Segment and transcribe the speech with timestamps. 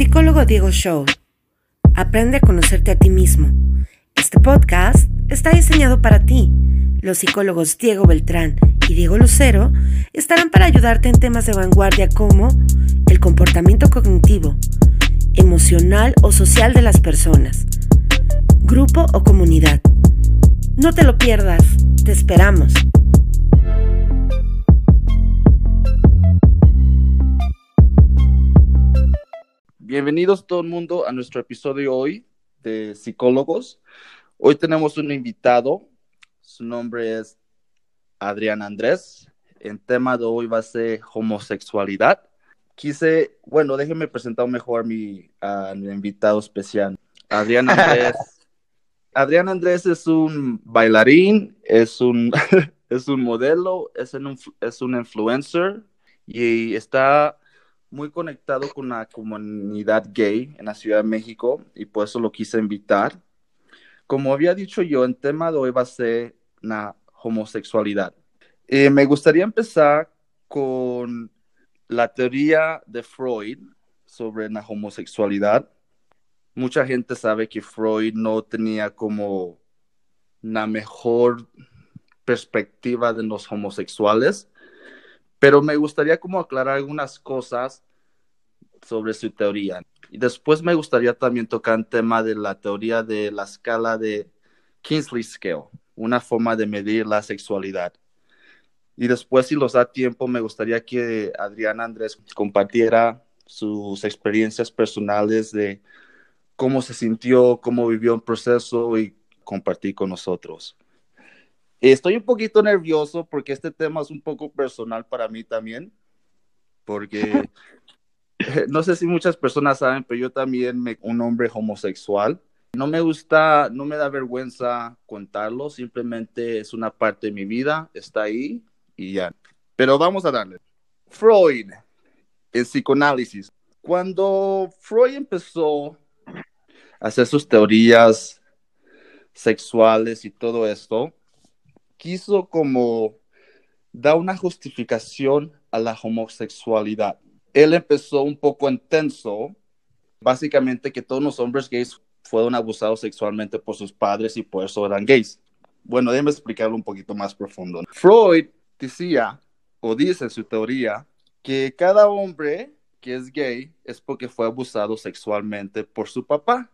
[0.00, 1.04] Psicólogo Diego Show.
[1.94, 3.50] Aprende a conocerte a ti mismo.
[4.14, 6.50] Este podcast está diseñado para ti.
[7.02, 8.56] Los psicólogos Diego Beltrán
[8.88, 9.70] y Diego Lucero
[10.14, 12.48] estarán para ayudarte en temas de vanguardia como
[13.10, 14.56] el comportamiento cognitivo,
[15.34, 17.66] emocional o social de las personas,
[18.60, 19.82] grupo o comunidad.
[20.76, 21.62] No te lo pierdas,
[22.02, 22.72] te esperamos.
[29.90, 32.24] Bienvenidos todo el mundo a nuestro episodio hoy
[32.62, 33.80] de Psicólogos.
[34.38, 35.82] Hoy tenemos un invitado,
[36.40, 37.36] su nombre es
[38.20, 39.28] Adrián Andrés.
[39.58, 42.22] El tema de hoy va a ser homosexualidad.
[42.76, 46.96] Quise, bueno, déjenme presentar mejor a mi, a mi invitado especial.
[47.28, 48.14] Adrián Andrés.
[49.12, 52.30] Adrián Andrés es un bailarín, es un,
[52.88, 55.82] es un modelo, es un, es un influencer
[56.28, 57.39] y está
[57.90, 62.30] muy conectado con la comunidad gay en la Ciudad de México y por eso lo
[62.30, 63.20] quise invitar.
[64.06, 68.14] Como había dicho yo, el tema de hoy va a ser la homosexualidad.
[68.66, 70.12] Eh, me gustaría empezar
[70.48, 71.30] con
[71.88, 73.58] la teoría de Freud
[74.06, 75.68] sobre la homosexualidad.
[76.54, 79.58] Mucha gente sabe que Freud no tenía como
[80.42, 81.48] la mejor
[82.24, 84.48] perspectiva de los homosexuales
[85.40, 87.82] pero me gustaría como aclarar algunas cosas
[88.86, 89.82] sobre su teoría.
[90.10, 94.28] Y después me gustaría también tocar el tema de la teoría de la escala de
[94.82, 95.64] Kingsley Scale,
[95.94, 97.92] una forma de medir la sexualidad.
[98.96, 105.52] Y después, si los da tiempo, me gustaría que Adrián Andrés compartiera sus experiencias personales
[105.52, 105.80] de
[106.56, 110.76] cómo se sintió, cómo vivió el proceso y compartir con nosotros.
[111.80, 115.90] Estoy un poquito nervioso porque este tema es un poco personal para mí también,
[116.84, 117.48] porque
[118.68, 122.40] no sé si muchas personas saben, pero yo también me un hombre homosexual.
[122.72, 127.90] No me gusta, no me da vergüenza contarlo, simplemente es una parte de mi vida,
[127.94, 128.62] está ahí
[128.96, 129.32] y ya.
[129.74, 130.58] Pero vamos a darle.
[131.08, 131.70] Freud,
[132.52, 133.50] el psicoanálisis.
[133.80, 135.98] Cuando Freud empezó
[137.00, 138.40] a hacer sus teorías
[139.32, 141.12] sexuales y todo esto,
[141.96, 143.16] quiso como
[143.92, 147.18] dar una justificación a la homosexualidad.
[147.52, 149.54] Él empezó un poco intenso,
[150.20, 154.84] básicamente que todos los hombres gays fueron abusados sexualmente por sus padres y por eso
[154.86, 155.40] eran gays.
[155.82, 157.82] Bueno, déjeme explicarlo un poquito más profundo.
[157.90, 159.40] Freud decía,
[159.80, 161.06] o dice en su teoría,
[161.42, 166.70] que cada hombre que es gay es porque fue abusado sexualmente por su papá,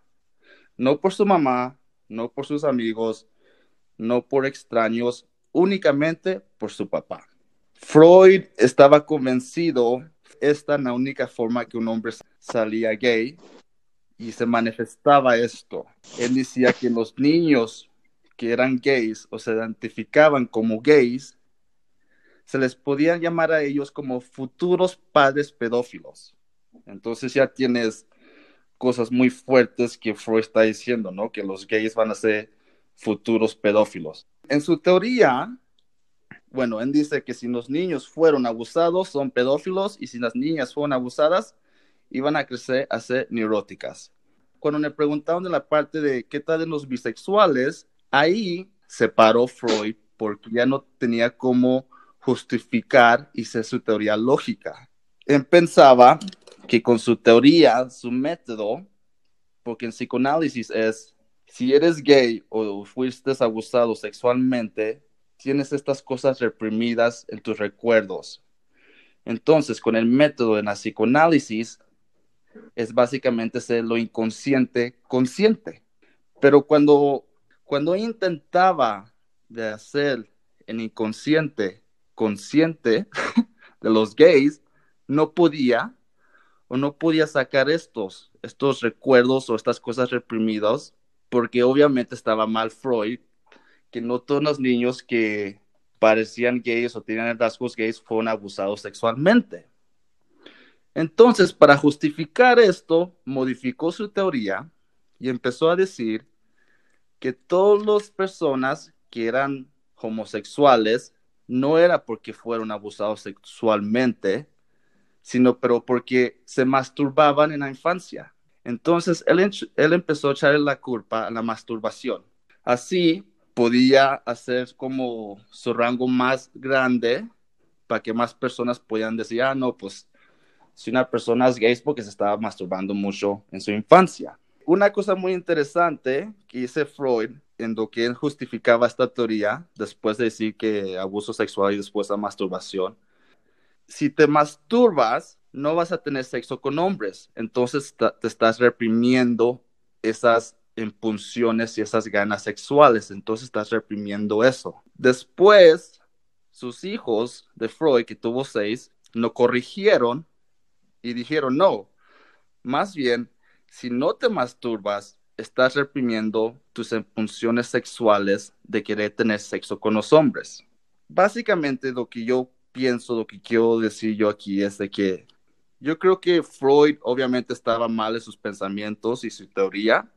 [0.77, 3.27] no por su mamá, no por sus amigos,
[3.97, 7.29] no por extraños, únicamente por su papá.
[7.75, 10.05] Freud estaba convencido
[10.41, 13.37] esta es la única forma que un hombre salía gay
[14.19, 15.87] y se manifestaba esto.
[16.19, 17.91] Él decía que los niños
[18.37, 21.39] que eran gays o se identificaban como gays,
[22.45, 26.35] se les podía llamar a ellos como futuros padres pedófilos.
[26.85, 28.07] Entonces ya tienes
[28.79, 31.33] cosas muy fuertes que Freud está diciendo, ¿no?
[31.33, 32.51] Que los gays van a ser
[32.95, 34.27] futuros pedófilos.
[34.49, 35.59] En su teoría,
[36.51, 40.73] bueno, él dice que si los niños fueron abusados, son pedófilos, y si las niñas
[40.73, 41.55] fueron abusadas,
[42.11, 44.13] iban a crecer a ser neuróticas.
[44.59, 49.47] Cuando le preguntaron de la parte de qué tal de los bisexuales, ahí se paró
[49.47, 51.89] Freud porque ya no tenía cómo
[52.21, 54.89] justificar y ser su teoría lógica.
[55.27, 56.19] Él pensaba
[56.67, 58.87] que con su teoría, su método,
[59.63, 61.15] porque en psicoanálisis es
[61.47, 65.06] si eres gay o fuiste abusado sexualmente,
[65.37, 68.43] tienes estas cosas reprimidas en tus recuerdos.
[69.25, 71.81] Entonces, con el método de la psicoanálisis,
[72.75, 75.83] es básicamente ser lo inconsciente consciente.
[76.41, 77.27] Pero cuando,
[77.65, 79.13] cuando intentaba
[79.49, 80.31] de hacer
[80.67, 81.83] el inconsciente
[82.15, 83.07] consciente
[83.81, 84.63] de los gays,
[85.07, 85.95] no podía
[86.69, 90.95] o no podía sacar estos, estos recuerdos o estas cosas reprimidas
[91.29, 93.21] porque obviamente estaba mal Freud,
[93.97, 95.59] que no todos los niños que
[95.99, 99.71] parecían gays o tenían rasgos gays fueron abusados sexualmente.
[100.93, 104.71] Entonces, para justificar esto, modificó su teoría
[105.19, 106.29] y empezó a decir
[107.19, 111.15] que todas las personas que eran homosexuales
[111.47, 114.47] no era porque fueron abusados sexualmente,
[115.23, 118.35] sino pero porque se masturbaban en la infancia.
[118.63, 119.41] Entonces él,
[119.95, 122.27] empezó a echarle la culpa a la masturbación.
[122.63, 123.25] Así
[123.57, 127.27] podía hacer como su rango más grande
[127.87, 130.07] para que más personas puedan decir, ah, no, pues
[130.75, 134.39] si una persona es gay es porque se estaba masturbando mucho en su infancia.
[134.67, 140.19] Una cosa muy interesante que dice Freud en lo que él justificaba esta teoría, después
[140.19, 142.95] de decir que abuso sexual y después la masturbación,
[143.89, 149.65] si te masturbas, no vas a tener sexo con hombres, entonces te estás reprimiendo
[150.03, 154.83] esas impulsiones y esas ganas sexuales, entonces estás reprimiendo eso.
[154.95, 156.01] Después,
[156.51, 160.27] sus hijos de Freud, que tuvo seis, lo corrigieron
[161.03, 161.89] y dijeron, no,
[162.63, 163.31] más bien,
[163.67, 170.13] si no te masturbas, estás reprimiendo tus impulsiones sexuales de querer tener sexo con los
[170.13, 170.65] hombres.
[171.09, 175.27] Básicamente lo que yo pienso, lo que quiero decir yo aquí es de que
[175.79, 180.11] yo creo que Freud obviamente estaba mal en sus pensamientos y su teoría,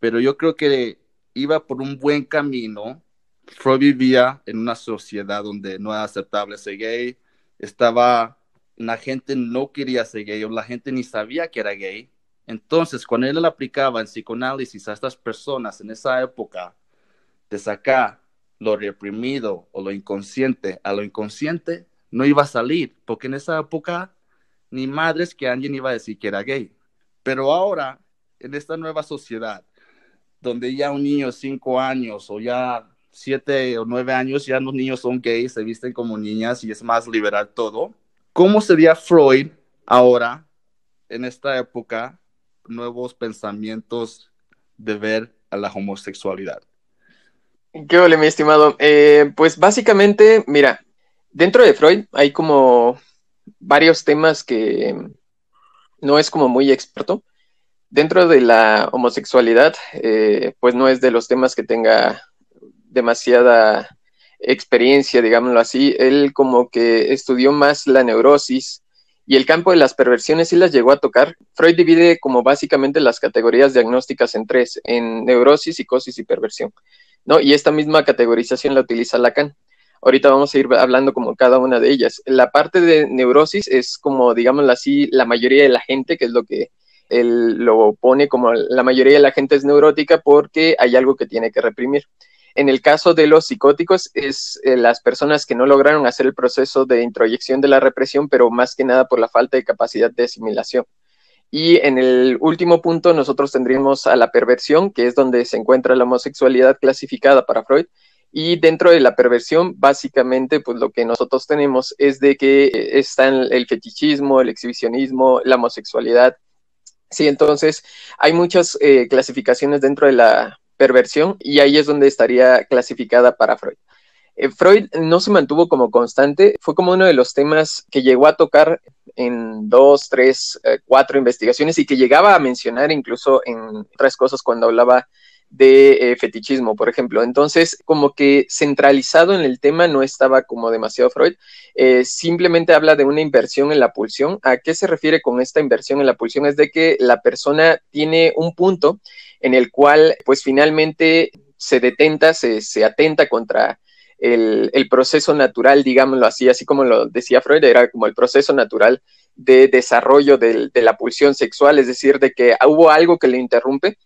[0.00, 0.98] pero yo creo que
[1.34, 3.02] iba por un buen camino.
[3.46, 7.18] Freud vivía en una sociedad donde no era aceptable ser gay,
[7.58, 8.38] estaba,
[8.76, 12.10] la gente no quería ser gay o la gente ni sabía que era gay.
[12.46, 16.74] Entonces, cuando él aplicaba el psicoanálisis a estas personas en esa época,
[17.50, 18.22] de sacar
[18.58, 23.58] lo reprimido o lo inconsciente a lo inconsciente, no iba a salir, porque en esa
[23.58, 24.14] época
[24.70, 26.72] ni madres que alguien iba a decir que era gay.
[27.22, 28.00] Pero ahora,
[28.38, 29.64] en esta nueva sociedad,
[30.40, 34.74] donde ya un niño de cinco años o ya siete o nueve años, ya los
[34.74, 37.92] niños son gays, se visten como niñas y es más liberal todo,
[38.32, 39.48] ¿cómo sería Freud
[39.86, 40.46] ahora,
[41.08, 42.18] en esta época,
[42.66, 44.30] nuevos pensamientos
[44.76, 46.62] de ver a la homosexualidad?
[47.88, 48.76] ¿Qué ole, mi estimado?
[48.78, 50.84] Eh, pues básicamente, mira,
[51.30, 52.98] dentro de Freud hay como
[53.58, 54.96] varios temas que
[56.00, 57.22] no es como muy experto.
[57.90, 62.22] Dentro de la homosexualidad, eh, pues no es de los temas que tenga
[62.84, 63.98] demasiada
[64.38, 65.96] experiencia, digámoslo así.
[65.98, 68.82] Él como que estudió más la neurosis
[69.26, 71.36] y el campo de las perversiones sí las llegó a tocar.
[71.54, 76.72] Freud divide como básicamente las categorías diagnósticas en tres, en neurosis, psicosis y perversión.
[77.24, 77.40] ¿no?
[77.40, 79.54] Y esta misma categorización la utiliza Lacan.
[80.02, 82.22] Ahorita vamos a ir hablando como cada una de ellas.
[82.24, 86.30] La parte de neurosis es como, digámoslo así, la mayoría de la gente, que es
[86.30, 86.70] lo que
[87.10, 91.26] él lo pone como la mayoría de la gente es neurótica porque hay algo que
[91.26, 92.04] tiene que reprimir.
[92.54, 96.34] En el caso de los psicóticos, es eh, las personas que no lograron hacer el
[96.34, 100.10] proceso de introyección de la represión, pero más que nada por la falta de capacidad
[100.10, 100.84] de asimilación.
[101.50, 105.96] Y en el último punto, nosotros tendríamos a la perversión, que es donde se encuentra
[105.96, 107.86] la homosexualidad clasificada para Freud,
[108.32, 112.98] y dentro de la perversión, básicamente, pues lo que nosotros tenemos es de que eh,
[112.98, 116.36] están el fetichismo, el exhibicionismo, la homosexualidad.
[117.10, 117.84] Sí, entonces
[118.18, 123.58] hay muchas eh, clasificaciones dentro de la perversión y ahí es donde estaría clasificada para
[123.58, 123.76] Freud.
[124.36, 128.26] Eh, Freud no se mantuvo como constante, fue como uno de los temas que llegó
[128.26, 128.80] a tocar
[129.16, 134.68] en dos, tres, cuatro investigaciones y que llegaba a mencionar incluso en otras cosas cuando
[134.68, 135.08] hablaba
[135.50, 137.22] de eh, fetichismo, por ejemplo.
[137.22, 141.34] Entonces, como que centralizado en el tema no estaba como demasiado Freud,
[141.74, 144.38] eh, simplemente habla de una inversión en la pulsión.
[144.42, 146.46] ¿A qué se refiere con esta inversión en la pulsión?
[146.46, 149.00] Es de que la persona tiene un punto
[149.40, 153.80] en el cual, pues finalmente se detenta, se, se atenta contra
[154.18, 158.52] el, el, proceso natural, digámoslo así, así como lo decía Freud, era como el proceso
[158.52, 159.02] natural
[159.34, 163.38] de desarrollo de, de la pulsión sexual, es decir, de que hubo algo que le
[163.38, 163.96] interrumpe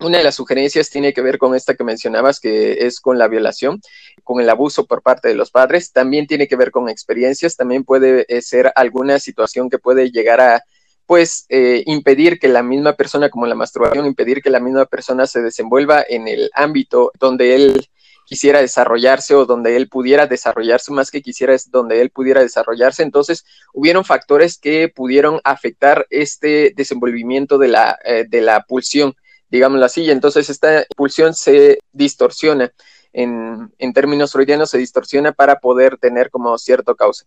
[0.00, 3.28] una de las sugerencias tiene que ver con esta que mencionabas, que es con la
[3.28, 3.80] violación,
[4.24, 5.92] con el abuso por parte de los padres.
[5.92, 10.40] También tiene que ver con experiencias, también puede eh, ser alguna situación que puede llegar
[10.40, 10.64] a,
[11.06, 15.26] pues, eh, impedir que la misma persona, como la masturbación, impedir que la misma persona
[15.26, 17.88] se desenvuelva en el ámbito donde él
[18.24, 23.02] quisiera desarrollarse o donde él pudiera desarrollarse, más que quisiera es donde él pudiera desarrollarse.
[23.02, 29.16] Entonces, hubieron factores que pudieron afectar este desenvolvimiento de la, eh, de la pulsión
[29.50, 32.72] digámoslo así, y entonces esta pulsión se distorsiona,
[33.12, 37.26] en, en términos freudianos se distorsiona para poder tener como cierto causa.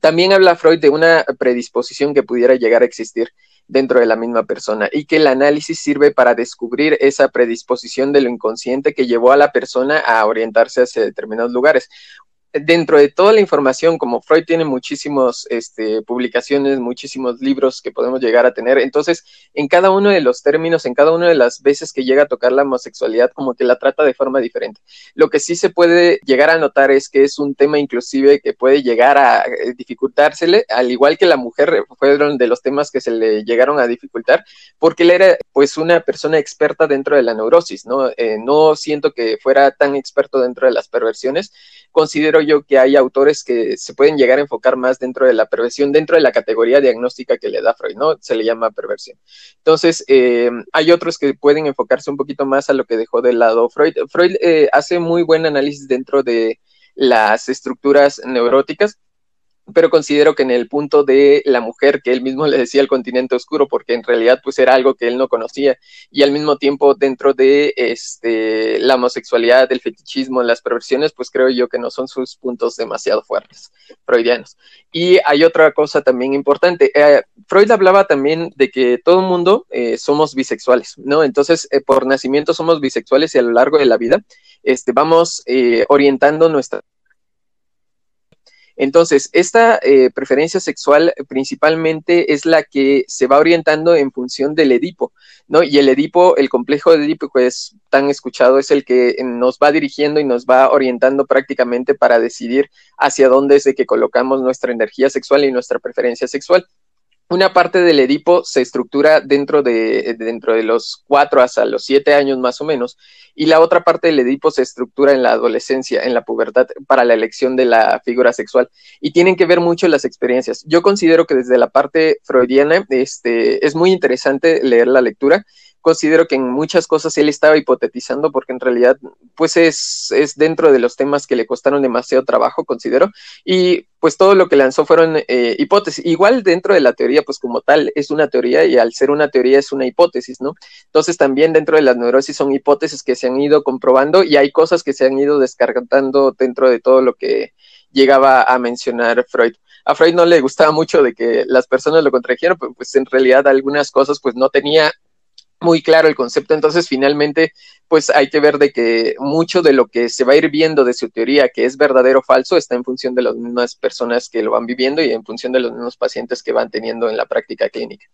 [0.00, 3.28] También habla Freud de una predisposición que pudiera llegar a existir
[3.68, 8.22] dentro de la misma persona y que el análisis sirve para descubrir esa predisposición de
[8.22, 11.88] lo inconsciente que llevó a la persona a orientarse hacia determinados lugares
[12.52, 18.20] dentro de toda la información, como Freud tiene muchísimas este, publicaciones, muchísimos libros que podemos
[18.20, 21.62] llegar a tener, entonces en cada uno de los términos, en cada una de las
[21.62, 24.80] veces que llega a tocar la homosexualidad, como que la trata de forma diferente.
[25.14, 28.52] Lo que sí se puede llegar a notar es que es un tema inclusive que
[28.52, 33.00] puede llegar a eh, dificultársele, al igual que la mujer fueron de los temas que
[33.00, 34.44] se le llegaron a dificultar,
[34.78, 38.10] porque él era pues una persona experta dentro de la neurosis, ¿no?
[38.16, 41.52] Eh, no siento que fuera tan experto dentro de las perversiones,
[41.90, 45.46] considero yo que hay autores que se pueden llegar a enfocar más dentro de la
[45.46, 48.18] perversión, dentro de la categoría diagnóstica que le da Freud, ¿no?
[48.20, 49.18] Se le llama perversión.
[49.58, 53.32] Entonces, eh, hay otros que pueden enfocarse un poquito más a lo que dejó de
[53.32, 53.94] lado Freud.
[54.08, 56.60] Freud eh, hace muy buen análisis dentro de
[56.94, 58.98] las estructuras neuróticas
[59.72, 62.88] pero considero que en el punto de la mujer, que él mismo le decía el
[62.88, 65.78] continente oscuro, porque en realidad pues era algo que él no conocía,
[66.10, 71.48] y al mismo tiempo dentro de este, la homosexualidad, el fetichismo, las perversiones, pues creo
[71.48, 73.70] yo que no son sus puntos demasiado fuertes,
[74.04, 74.56] freudianos.
[74.90, 79.66] Y hay otra cosa también importante, eh, Freud hablaba también de que todo el mundo
[79.70, 81.22] eh, somos bisexuales, ¿no?
[81.24, 84.22] Entonces, eh, por nacimiento somos bisexuales y a lo largo de la vida,
[84.62, 85.44] este, vamos
[85.88, 86.82] orientando nuestra
[88.82, 94.72] entonces, esta eh, preferencia sexual principalmente es la que se va orientando en función del
[94.72, 95.12] Edipo,
[95.46, 95.62] ¿no?
[95.62, 99.58] Y el Edipo, el complejo de Edipo, que es tan escuchado, es el que nos
[99.62, 104.42] va dirigiendo y nos va orientando prácticamente para decidir hacia dónde es de que colocamos
[104.42, 106.66] nuestra energía sexual y nuestra preferencia sexual
[107.32, 112.14] una parte del Edipo se estructura dentro de, dentro de los cuatro hasta los siete
[112.14, 112.98] años más o menos,
[113.34, 117.04] y la otra parte del Edipo se estructura en la adolescencia, en la pubertad, para
[117.04, 118.68] la elección de la figura sexual,
[119.00, 120.62] y tienen que ver mucho las experiencias.
[120.66, 125.46] Yo considero que desde la parte freudiana este, es muy interesante leer la lectura,
[125.80, 128.98] considero que en muchas cosas él estaba hipotetizando porque en realidad
[129.34, 133.10] pues es, es dentro de los temas que le costaron demasiado trabajo, considero,
[133.44, 136.04] y pues todo lo que lanzó fueron eh, hipótesis.
[136.04, 139.28] Igual dentro de la teoría, pues como tal, es una teoría y al ser una
[139.28, 140.54] teoría es una hipótesis, ¿no?
[140.86, 144.50] Entonces también dentro de las neurosis son hipótesis que se han ido comprobando y hay
[144.50, 147.52] cosas que se han ido descargando dentro de todo lo que
[147.92, 149.54] llegaba a mencionar Freud.
[149.84, 153.46] A Freud no le gustaba mucho de que las personas lo contrajeran, pues en realidad
[153.46, 154.90] algunas cosas pues no tenía
[155.62, 156.54] muy claro el concepto.
[156.54, 157.52] Entonces, finalmente,
[157.88, 160.84] pues hay que ver de que mucho de lo que se va a ir viendo
[160.84, 164.28] de su teoría, que es verdadero o falso, está en función de las mismas personas
[164.28, 167.16] que lo van viviendo y en función de los mismos pacientes que van teniendo en
[167.16, 168.06] la práctica clínica.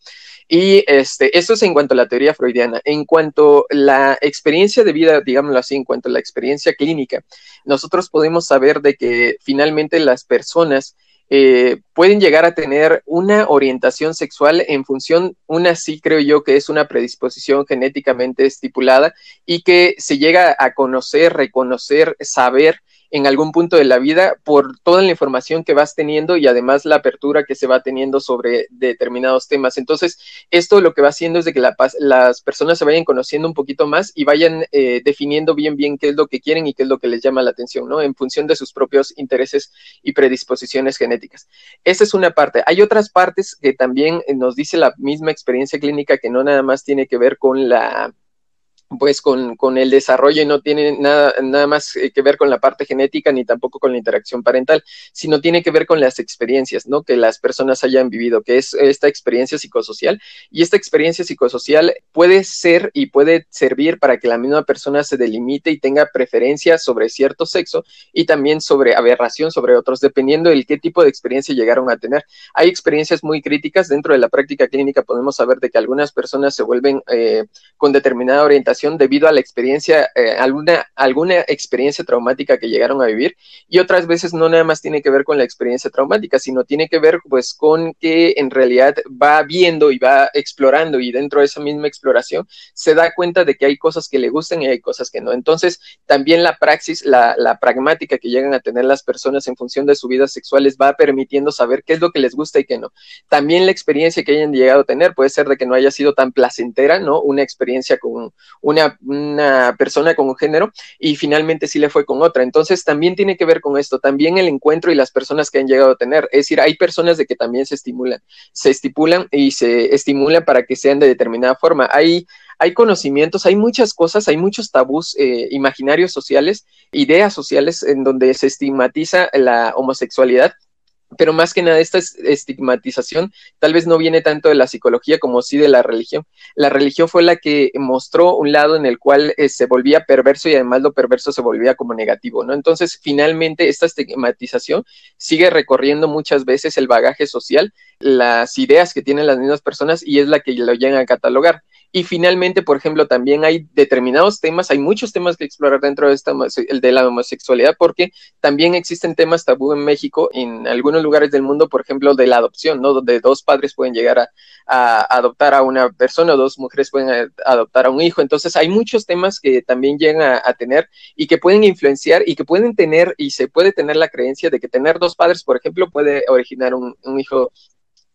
[0.48, 2.80] Y este, eso es en cuanto a la teoría freudiana.
[2.84, 7.22] En cuanto a la experiencia de vida, digámoslo así, en cuanto a la experiencia clínica,
[7.64, 10.96] nosotros podemos saber de que finalmente las personas
[11.30, 16.56] eh, pueden llegar a tener una orientación sexual en función, una sí creo yo que
[16.56, 23.52] es una predisposición genéticamente estipulada y que se llega a conocer, reconocer, saber en algún
[23.52, 27.44] punto de la vida por toda la información que vas teniendo y además la apertura
[27.44, 29.78] que se va teniendo sobre determinados temas.
[29.78, 30.18] Entonces,
[30.50, 31.62] esto lo que va haciendo es de que
[31.98, 36.10] las personas se vayan conociendo un poquito más y vayan eh, definiendo bien, bien qué
[36.10, 38.00] es lo que quieren y qué es lo que les llama la atención, ¿no?
[38.02, 39.72] En función de sus propios intereses
[40.02, 41.48] y predisposiciones genéticas.
[41.84, 42.62] Esa es una parte.
[42.66, 46.84] Hay otras partes que también nos dice la misma experiencia clínica que no nada más
[46.84, 48.12] tiene que ver con la
[48.96, 52.48] pues con, con, el desarrollo y no tiene nada, nada más eh, que ver con
[52.48, 56.18] la parte genética ni tampoco con la interacción parental, sino tiene que ver con las
[56.18, 57.02] experiencias, ¿no?
[57.02, 60.20] Que las personas hayan vivido, que es esta experiencia psicosocial.
[60.50, 65.18] Y esta experiencia psicosocial puede ser y puede servir para que la misma persona se
[65.18, 70.64] delimite y tenga preferencia sobre cierto sexo y también sobre aberración sobre otros, dependiendo del
[70.64, 72.24] qué tipo de experiencia llegaron a tener.
[72.54, 76.54] Hay experiencias muy críticas dentro de la práctica clínica, podemos saber de que algunas personas
[76.54, 77.44] se vuelven eh,
[77.76, 83.06] con determinada orientación debido a la experiencia, eh, alguna, alguna experiencia traumática que llegaron a
[83.06, 83.36] vivir
[83.68, 86.88] y otras veces no nada más tiene que ver con la experiencia traumática, sino tiene
[86.88, 91.46] que ver pues con que en realidad va viendo y va explorando y dentro de
[91.46, 94.80] esa misma exploración se da cuenta de que hay cosas que le gustan y hay
[94.80, 95.32] cosas que no.
[95.32, 99.96] Entonces también la praxis, la, pragmática que llegan a tener las personas en función de
[99.96, 102.78] su vida sexual les va permitiendo saber qué es lo que les gusta y qué
[102.78, 102.92] no.
[103.28, 106.14] También la experiencia que hayan llegado a tener puede ser de que no haya sido
[106.14, 107.20] tan placentera, ¿no?
[107.20, 108.32] Una experiencia con
[108.70, 112.42] una, persona con un género y finalmente sí le fue con otra.
[112.42, 115.66] Entonces también tiene que ver con esto, también el encuentro y las personas que han
[115.66, 116.28] llegado a tener.
[116.32, 118.20] Es decir, hay personas de que también se estimulan,
[118.52, 121.88] se estipulan y se estimulan para que sean de determinada forma.
[121.92, 122.26] Hay
[122.60, 128.34] hay conocimientos, hay muchas cosas, hay muchos tabús eh, imaginarios sociales, ideas sociales en donde
[128.34, 130.54] se estigmatiza la homosexualidad
[131.16, 135.42] pero más que nada esta estigmatización tal vez no viene tanto de la psicología como
[135.42, 136.24] sí de la religión.
[136.54, 140.48] La religión fue la que mostró un lado en el cual eh, se volvía perverso
[140.48, 142.52] y además lo perverso se volvía como negativo, ¿no?
[142.52, 144.84] Entonces, finalmente, esta estigmatización
[145.16, 150.18] sigue recorriendo muchas veces el bagaje social, las ideas que tienen las mismas personas y
[150.20, 151.62] es la que lo llegan a catalogar.
[151.90, 156.14] Y finalmente, por ejemplo, también hay determinados temas, hay muchos temas que explorar dentro de,
[156.14, 156.32] esta,
[156.68, 161.42] el de la homosexualidad, porque también existen temas tabú en México, en algunos lugares del
[161.42, 162.92] mundo, por ejemplo, de la adopción, ¿no?
[162.92, 164.18] Donde dos padres pueden llegar
[164.66, 168.20] a, adoptar a una persona, o dos mujeres pueden adoptar a un hijo.
[168.20, 172.44] Entonces, hay muchos temas que también llegan a, tener y que pueden influenciar y que
[172.44, 175.90] pueden tener, y se puede tener la creencia de que tener dos padres, por ejemplo,
[175.90, 177.52] puede originar un, un hijo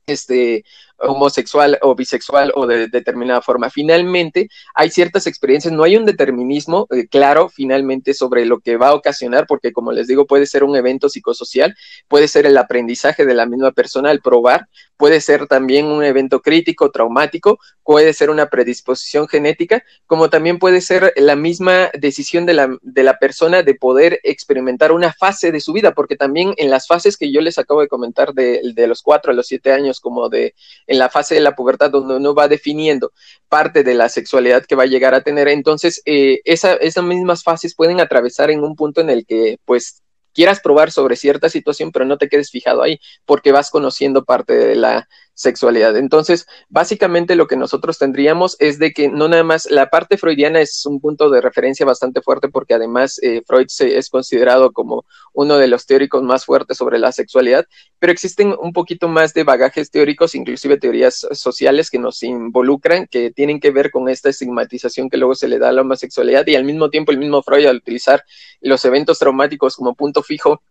[0.06, 0.66] este,
[1.00, 3.70] homosexual o bisexual o de, determinada forma.
[3.70, 8.90] Finalmente, hay ciertas experiencias, no hay un determinismo eh, claro finalmente sobre lo que va
[8.90, 11.76] a ocasionar, porque como les digo, puede ser un evento psicosocial,
[12.08, 16.42] puede ser el aprendizaje de la misma persona al probar, puede ser también un evento
[16.42, 22.54] crítico, traumático, puede ser una predisposición genética, como también puede ser la misma decisión de
[22.54, 26.70] la, de la persona de poder experimentar una fase de su vida, porque también en
[26.70, 29.72] las fases que yo les acabo de comentar de, de los cuatro a los siete
[29.72, 30.56] años, como de
[30.88, 33.12] en la fase de la pubertad donde uno va definiendo
[33.50, 35.48] parte de la sexualidad que va a llegar a tener.
[35.48, 40.02] Entonces, eh, esa, esas mismas fases pueden atravesar en un punto en el que, pues,
[40.34, 44.54] quieras probar sobre cierta situación, pero no te quedes fijado ahí, porque vas conociendo parte
[44.54, 45.98] de la sexualidad.
[45.98, 50.62] Entonces, básicamente lo que nosotros tendríamos es de que no nada más la parte freudiana
[50.62, 55.06] es un punto de referencia bastante fuerte porque además eh, Freud se, es considerado como
[55.34, 57.66] uno de los teóricos más fuertes sobre la sexualidad,
[58.00, 63.32] pero existen un poquito más de bagajes teóricos, inclusive teorías sociales que nos involucran, que
[63.32, 66.56] tienen que ver con esta estigmatización que luego se le da a la homosexualidad y
[66.56, 68.24] al mismo tiempo el mismo Freud al utilizar
[68.62, 70.62] los eventos traumáticos como punto fijo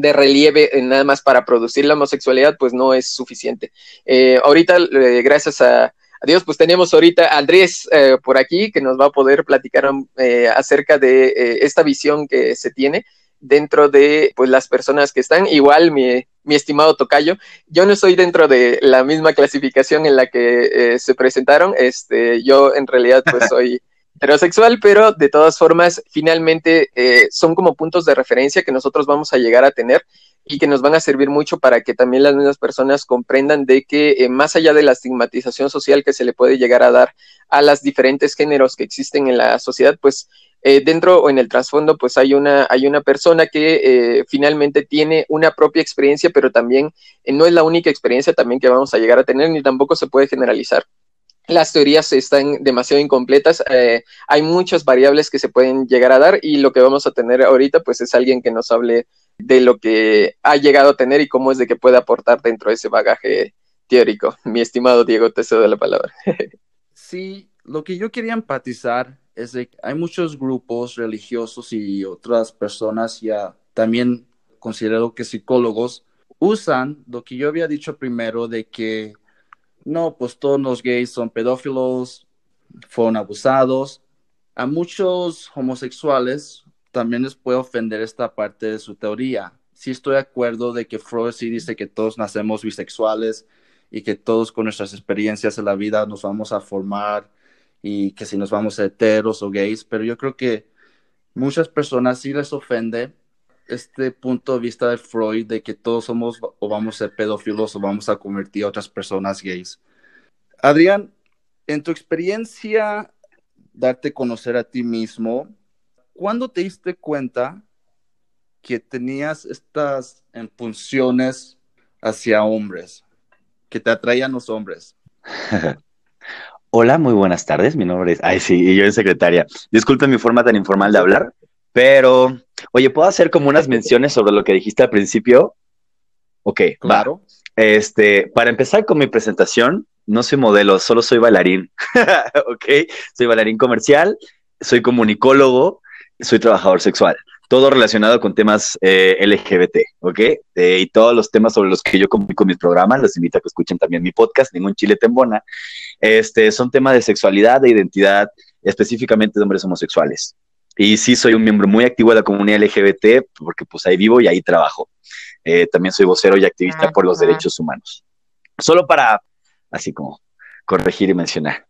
[0.00, 3.72] de relieve nada más para producir la homosexualidad, pues no es suficiente.
[4.04, 8.80] Eh, ahorita, eh, gracias a, Dios, pues tenemos ahorita a Andrés eh, por aquí que
[8.80, 9.88] nos va a poder platicar
[10.56, 13.06] acerca de esta visión que se tiene
[13.38, 15.46] dentro de pues las personas que están.
[15.46, 17.36] Igual mi, mi estimado Tocayo,
[17.68, 21.72] yo no estoy dentro de la misma clasificación en la que se presentaron.
[21.78, 23.80] Este, yo en realidad pues soy
[24.18, 29.32] heterosexual, pero de todas formas, finalmente eh, son como puntos de referencia que nosotros vamos
[29.32, 30.04] a llegar a tener
[30.44, 33.84] y que nos van a servir mucho para que también las mismas personas comprendan de
[33.84, 37.14] que eh, más allá de la estigmatización social que se le puede llegar a dar
[37.48, 40.28] a las diferentes géneros que existen en la sociedad, pues
[40.62, 45.26] eh, dentro o en el trasfondo, pues hay una, hay una persona que finalmente tiene
[45.28, 46.92] una propia experiencia, pero también
[47.24, 50.08] no es la única experiencia también que vamos a llegar a tener, ni tampoco se
[50.08, 50.84] puede generalizar
[51.48, 56.38] las teorías están demasiado incompletas, eh, hay muchas variables que se pueden llegar a dar
[56.42, 59.06] y lo que vamos a tener ahorita pues es alguien que nos hable
[59.38, 62.70] de lo que ha llegado a tener y cómo es de que puede aportar dentro
[62.70, 63.54] de ese bagaje
[63.86, 64.36] teórico.
[64.44, 66.12] Mi estimado Diego, te cedo la palabra.
[66.92, 72.52] sí, lo que yo quería empatizar es de que hay muchos grupos religiosos y otras
[72.52, 74.26] personas ya también
[74.58, 76.04] considero que psicólogos
[76.38, 79.14] usan lo que yo había dicho primero de que
[79.88, 82.26] no, pues todos los gays son pedófilos,
[82.88, 84.02] fueron abusados.
[84.54, 89.58] A muchos homosexuales también les puede ofender esta parte de su teoría.
[89.72, 93.46] Sí estoy de acuerdo de que Freud sí dice que todos nacemos bisexuales
[93.90, 97.30] y que todos con nuestras experiencias en la vida nos vamos a formar
[97.82, 100.68] y que si nos vamos a heteros o gays, pero yo creo que
[101.34, 103.14] muchas personas sí les ofende
[103.68, 107.76] este punto de vista de Freud de que todos somos o vamos a ser pedófilos
[107.76, 109.80] o vamos a convertir a otras personas gays.
[110.60, 111.12] Adrián,
[111.66, 113.12] en tu experiencia,
[113.72, 115.48] darte a conocer a ti mismo,
[116.14, 117.62] ¿cuándo te diste cuenta
[118.62, 120.24] que tenías estas
[120.56, 121.58] funciones
[122.00, 123.04] hacia hombres,
[123.68, 124.96] que te atraían los hombres?
[126.70, 127.76] Hola, muy buenas tardes.
[127.76, 128.20] Mi nombre es.
[128.22, 129.46] Ay, sí, y yo en secretaria.
[129.70, 131.32] Disculpen mi forma tan informal de hablar,
[131.72, 132.38] pero
[132.72, 135.54] Oye, ¿puedo hacer como unas menciones sobre lo que dijiste al principio?
[136.42, 137.22] Ok, claro.
[137.56, 141.70] Este, para empezar con mi presentación, no soy modelo, solo soy bailarín.
[142.46, 142.64] ok,
[143.16, 144.16] soy bailarín comercial,
[144.60, 145.82] soy comunicólogo,
[146.20, 147.16] soy trabajador sexual.
[147.48, 150.20] Todo relacionado con temas eh, LGBT, ¿ok?
[150.54, 153.40] Eh, y todos los temas sobre los que yo comunico mis programas, los invito a
[153.40, 155.42] que escuchen también mi podcast, Ningún Chile Tembona.
[155.98, 158.28] Este, son temas de sexualidad, de identidad,
[158.62, 160.36] específicamente de hombres homosexuales.
[160.80, 164.20] Y sí soy un miembro muy activo de la comunidad LGBT porque pues ahí vivo
[164.20, 164.88] y ahí trabajo.
[165.44, 168.04] Eh, también soy vocero y activista por los derechos humanos.
[168.56, 169.20] Solo para,
[169.72, 170.20] así como,
[170.64, 171.66] corregir y mencionar.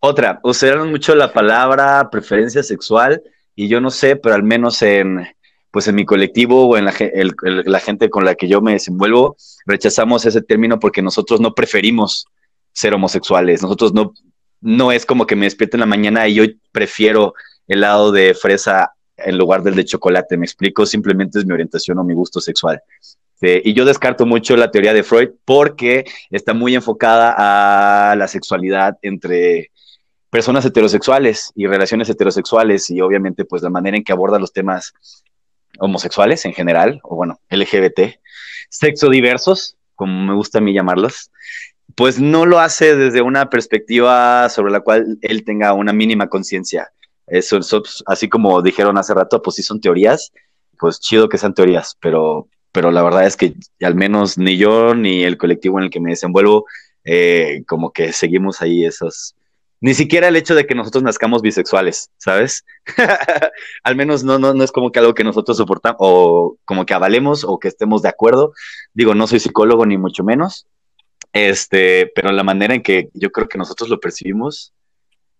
[0.00, 3.22] Otra, usaron mucho la palabra preferencia sexual
[3.54, 5.26] y yo no sé, pero al menos en,
[5.70, 6.94] pues en mi colectivo o en la,
[7.42, 12.26] la gente con la que yo me desenvuelvo, rechazamos ese término porque nosotros no preferimos
[12.72, 13.60] ser homosexuales.
[13.60, 14.14] Nosotros no,
[14.62, 17.34] no es como que me despierto en la mañana y yo prefiero
[17.68, 20.36] helado de fresa en lugar del de chocolate.
[20.36, 22.80] Me explico, simplemente es mi orientación o mi gusto sexual.
[23.40, 28.98] y yo descarto mucho la teoría de Freud porque está muy enfocada a la sexualidad
[29.02, 29.70] entre
[30.30, 34.92] personas heterosexuales y relaciones heterosexuales y obviamente pues la manera en que aborda los temas
[35.78, 38.18] homosexuales en general, o bueno, LGBT,
[38.68, 41.30] sexo diversos, como me gusta a mí llamarlos,
[41.94, 46.90] pues no lo hace desde una perspectiva sobre la cual él tenga una mínima conciencia.
[47.30, 47.58] Eso,
[48.06, 50.32] así como dijeron hace rato, pues sí son teorías,
[50.78, 54.94] pues chido que sean teorías, pero, pero la verdad es que al menos ni yo
[54.94, 56.66] ni el colectivo en el que me desenvuelvo,
[57.04, 59.34] eh, como que seguimos ahí esos,
[59.80, 62.64] ni siquiera el hecho de que nosotros nazcamos bisexuales, ¿sabes?
[63.84, 66.94] Al menos no, no, no es como que algo que nosotros soportamos o como que
[66.94, 68.52] avalemos o que estemos de acuerdo.
[68.92, 70.66] Digo, no soy psicólogo ni mucho menos,
[71.32, 74.72] este, pero la manera en que yo creo que nosotros lo percibimos,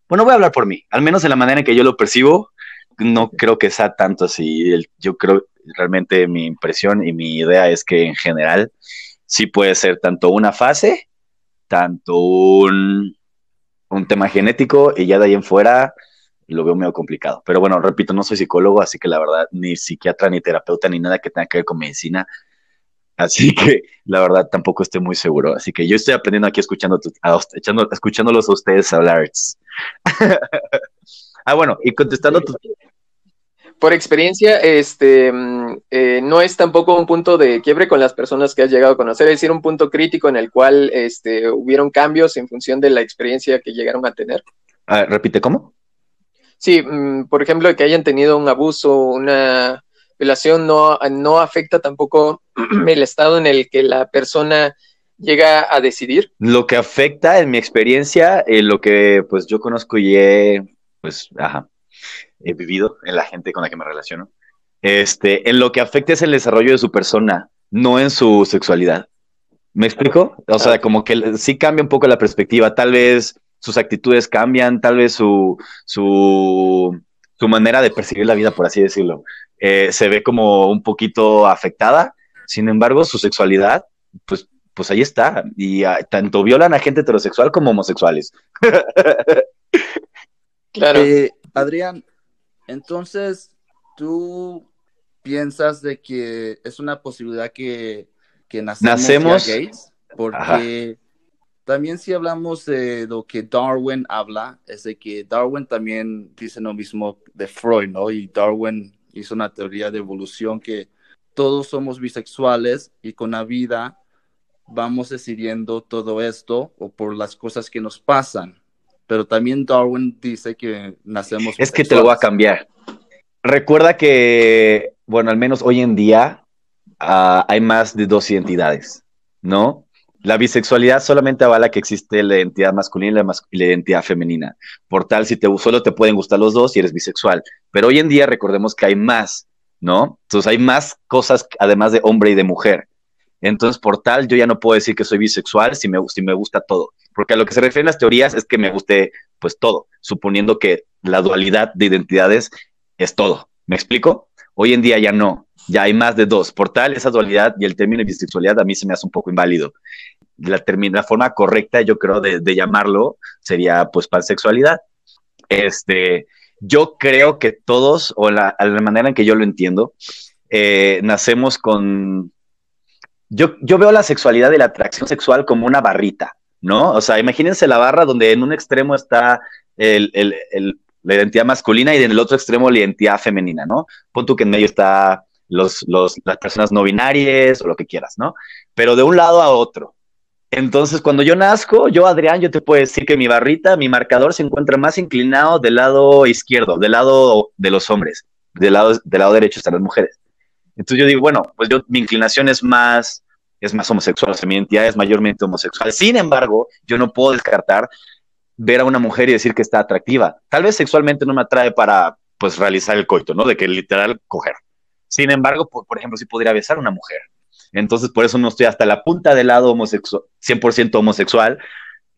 [0.08, 1.96] bueno, voy a hablar por mí, al menos en la manera en que yo lo
[1.96, 2.50] percibo,
[2.98, 4.74] no creo que sea tanto así.
[4.98, 8.72] Yo creo, realmente mi impresión y mi idea es que en general
[9.26, 11.08] sí puede ser tanto una fase,
[11.68, 13.14] tanto un
[13.90, 15.94] un tema genético y ya de ahí en fuera
[16.46, 17.42] lo veo medio complicado.
[17.44, 20.98] Pero bueno, repito, no soy psicólogo, así que la verdad, ni psiquiatra, ni terapeuta, ni
[20.98, 22.26] nada que tenga que ver con medicina.
[23.18, 25.54] Así que la verdad tampoco estoy muy seguro.
[25.54, 26.98] Así que yo estoy aprendiendo aquí escuchando,
[27.52, 29.28] echando, escuchándolos a ustedes hablar.
[31.44, 32.54] ah, bueno, y contestando tu,
[33.78, 35.32] por experiencia, este,
[35.90, 38.96] eh, no es tampoco un punto de quiebre con las personas que has llegado a
[38.96, 42.90] conocer, es decir, un punto crítico en el cual este, hubieron cambios en función de
[42.90, 44.42] la experiencia que llegaron a tener.
[44.86, 45.74] repite, ¿cómo?
[46.56, 49.84] Sí, mm, por ejemplo, que hayan tenido un abuso, una
[50.18, 52.42] violación, no, no afecta tampoco
[52.86, 54.76] el estado en el que la persona
[55.18, 56.32] llega a decidir.
[56.38, 61.28] Lo que afecta, en mi experiencia, en lo que pues yo conozco y he, pues,
[61.38, 61.68] ajá,
[62.40, 64.30] he vivido, en la gente con la que me relaciono,
[64.82, 69.08] este, en lo que afecta es el desarrollo de su persona, no en su sexualidad.
[69.74, 70.36] ¿Me explico?
[70.46, 74.80] O sea, como que sí cambia un poco la perspectiva, tal vez sus actitudes cambian,
[74.80, 77.00] tal vez su, su,
[77.34, 79.24] su manera de percibir la vida, por así decirlo,
[79.58, 82.14] eh, se ve como un poquito afectada.
[82.48, 83.84] Sin embargo, su sexualidad,
[84.24, 85.44] pues, pues ahí está.
[85.54, 88.32] Y ah, tanto violan a gente heterosexual como homosexuales.
[90.72, 91.00] claro.
[91.00, 92.02] Eh, Adrián,
[92.66, 93.54] entonces,
[93.98, 94.66] ¿tú
[95.22, 98.08] piensas de que es una posibilidad que,
[98.48, 99.92] que nacemos, gays?
[100.16, 100.98] Porque
[101.64, 106.72] también si hablamos de lo que Darwin habla, es de que Darwin también dice lo
[106.72, 108.10] mismo de Freud, ¿no?
[108.10, 110.88] Y Darwin hizo una teoría de evolución que
[111.38, 114.00] todos somos bisexuales y con la vida
[114.66, 118.60] vamos decidiendo todo esto o por las cosas que nos pasan
[119.08, 121.54] pero también Darwin dice que nacemos.
[121.58, 122.68] Es que te lo voy a cambiar.
[123.42, 126.44] Recuerda que, bueno, al menos hoy en día
[127.00, 129.02] ah, hay más de dos identidades,
[129.40, 129.86] ¿no?
[130.20, 134.56] La bisexualidad solamente avala que existe la identidad masculina y la, identidad femenina.
[134.88, 137.42] Por tal, si te solo te pueden gustar los dos y eres bisexual.
[137.70, 139.47] Pero hoy en día recordemos que hay más,
[139.80, 140.18] ¿no?
[140.22, 142.88] Entonces hay más cosas además de hombre y de mujer.
[143.40, 146.34] Entonces, por tal, yo ya no puedo decir que soy bisexual si me, si me
[146.34, 146.92] gusta todo.
[147.14, 150.58] Porque a lo que se refieren las teorías es que me guste pues todo, suponiendo
[150.58, 152.50] que la dualidad de identidades
[152.96, 153.48] es todo.
[153.66, 154.28] ¿Me explico?
[154.54, 156.52] Hoy en día ya no, ya hay más de dos.
[156.52, 159.12] Por tal, esa dualidad y el término de bisexualidad a mí se me hace un
[159.12, 159.72] poco inválido.
[160.38, 164.80] La, la forma correcta, yo creo, de, llamarlo sería pues pansexualidad.
[165.48, 166.26] Este,
[166.60, 169.94] yo creo que todos, o la, la manera en que yo lo entiendo,
[170.50, 172.32] eh, nacemos con
[173.28, 176.92] yo, yo veo la sexualidad y la atracción sexual como una barrita, ¿no?
[176.92, 179.40] O sea, imagínense la barra donde en un extremo está
[179.76, 183.86] la identidad masculina y en el otro extremo la identidad femenina, ¿no?
[184.12, 188.14] Pon tú que en medio está los, las personas no binarias o lo que quieras,
[188.16, 188.34] ¿no?
[188.74, 189.94] Pero de un lado a otro.
[190.50, 194.32] Entonces, cuando yo nazco, yo, Adrián, yo te puedo decir que mi barrita, mi marcador
[194.32, 199.18] se encuentra más inclinado del lado izquierdo, del lado de los hombres, del lado, del
[199.18, 200.18] lado derecho están las mujeres.
[200.74, 203.24] Entonces yo digo, bueno, pues yo, mi inclinación es más,
[203.60, 205.92] es más homosexual, o sea, mi identidad es mayormente homosexual.
[205.92, 207.88] Sin embargo, yo no puedo descartar
[208.56, 210.38] ver a una mujer y decir que está atractiva.
[210.48, 213.44] Tal vez sexualmente no me atrae para, pues, realizar el coito, ¿no?
[213.44, 214.54] De que literal coger.
[215.08, 217.20] Sin embargo, por, por ejemplo, sí podría besar a una mujer.
[217.72, 221.58] Entonces, por eso no estoy hasta la punta del lado homosexual, 100% homosexual.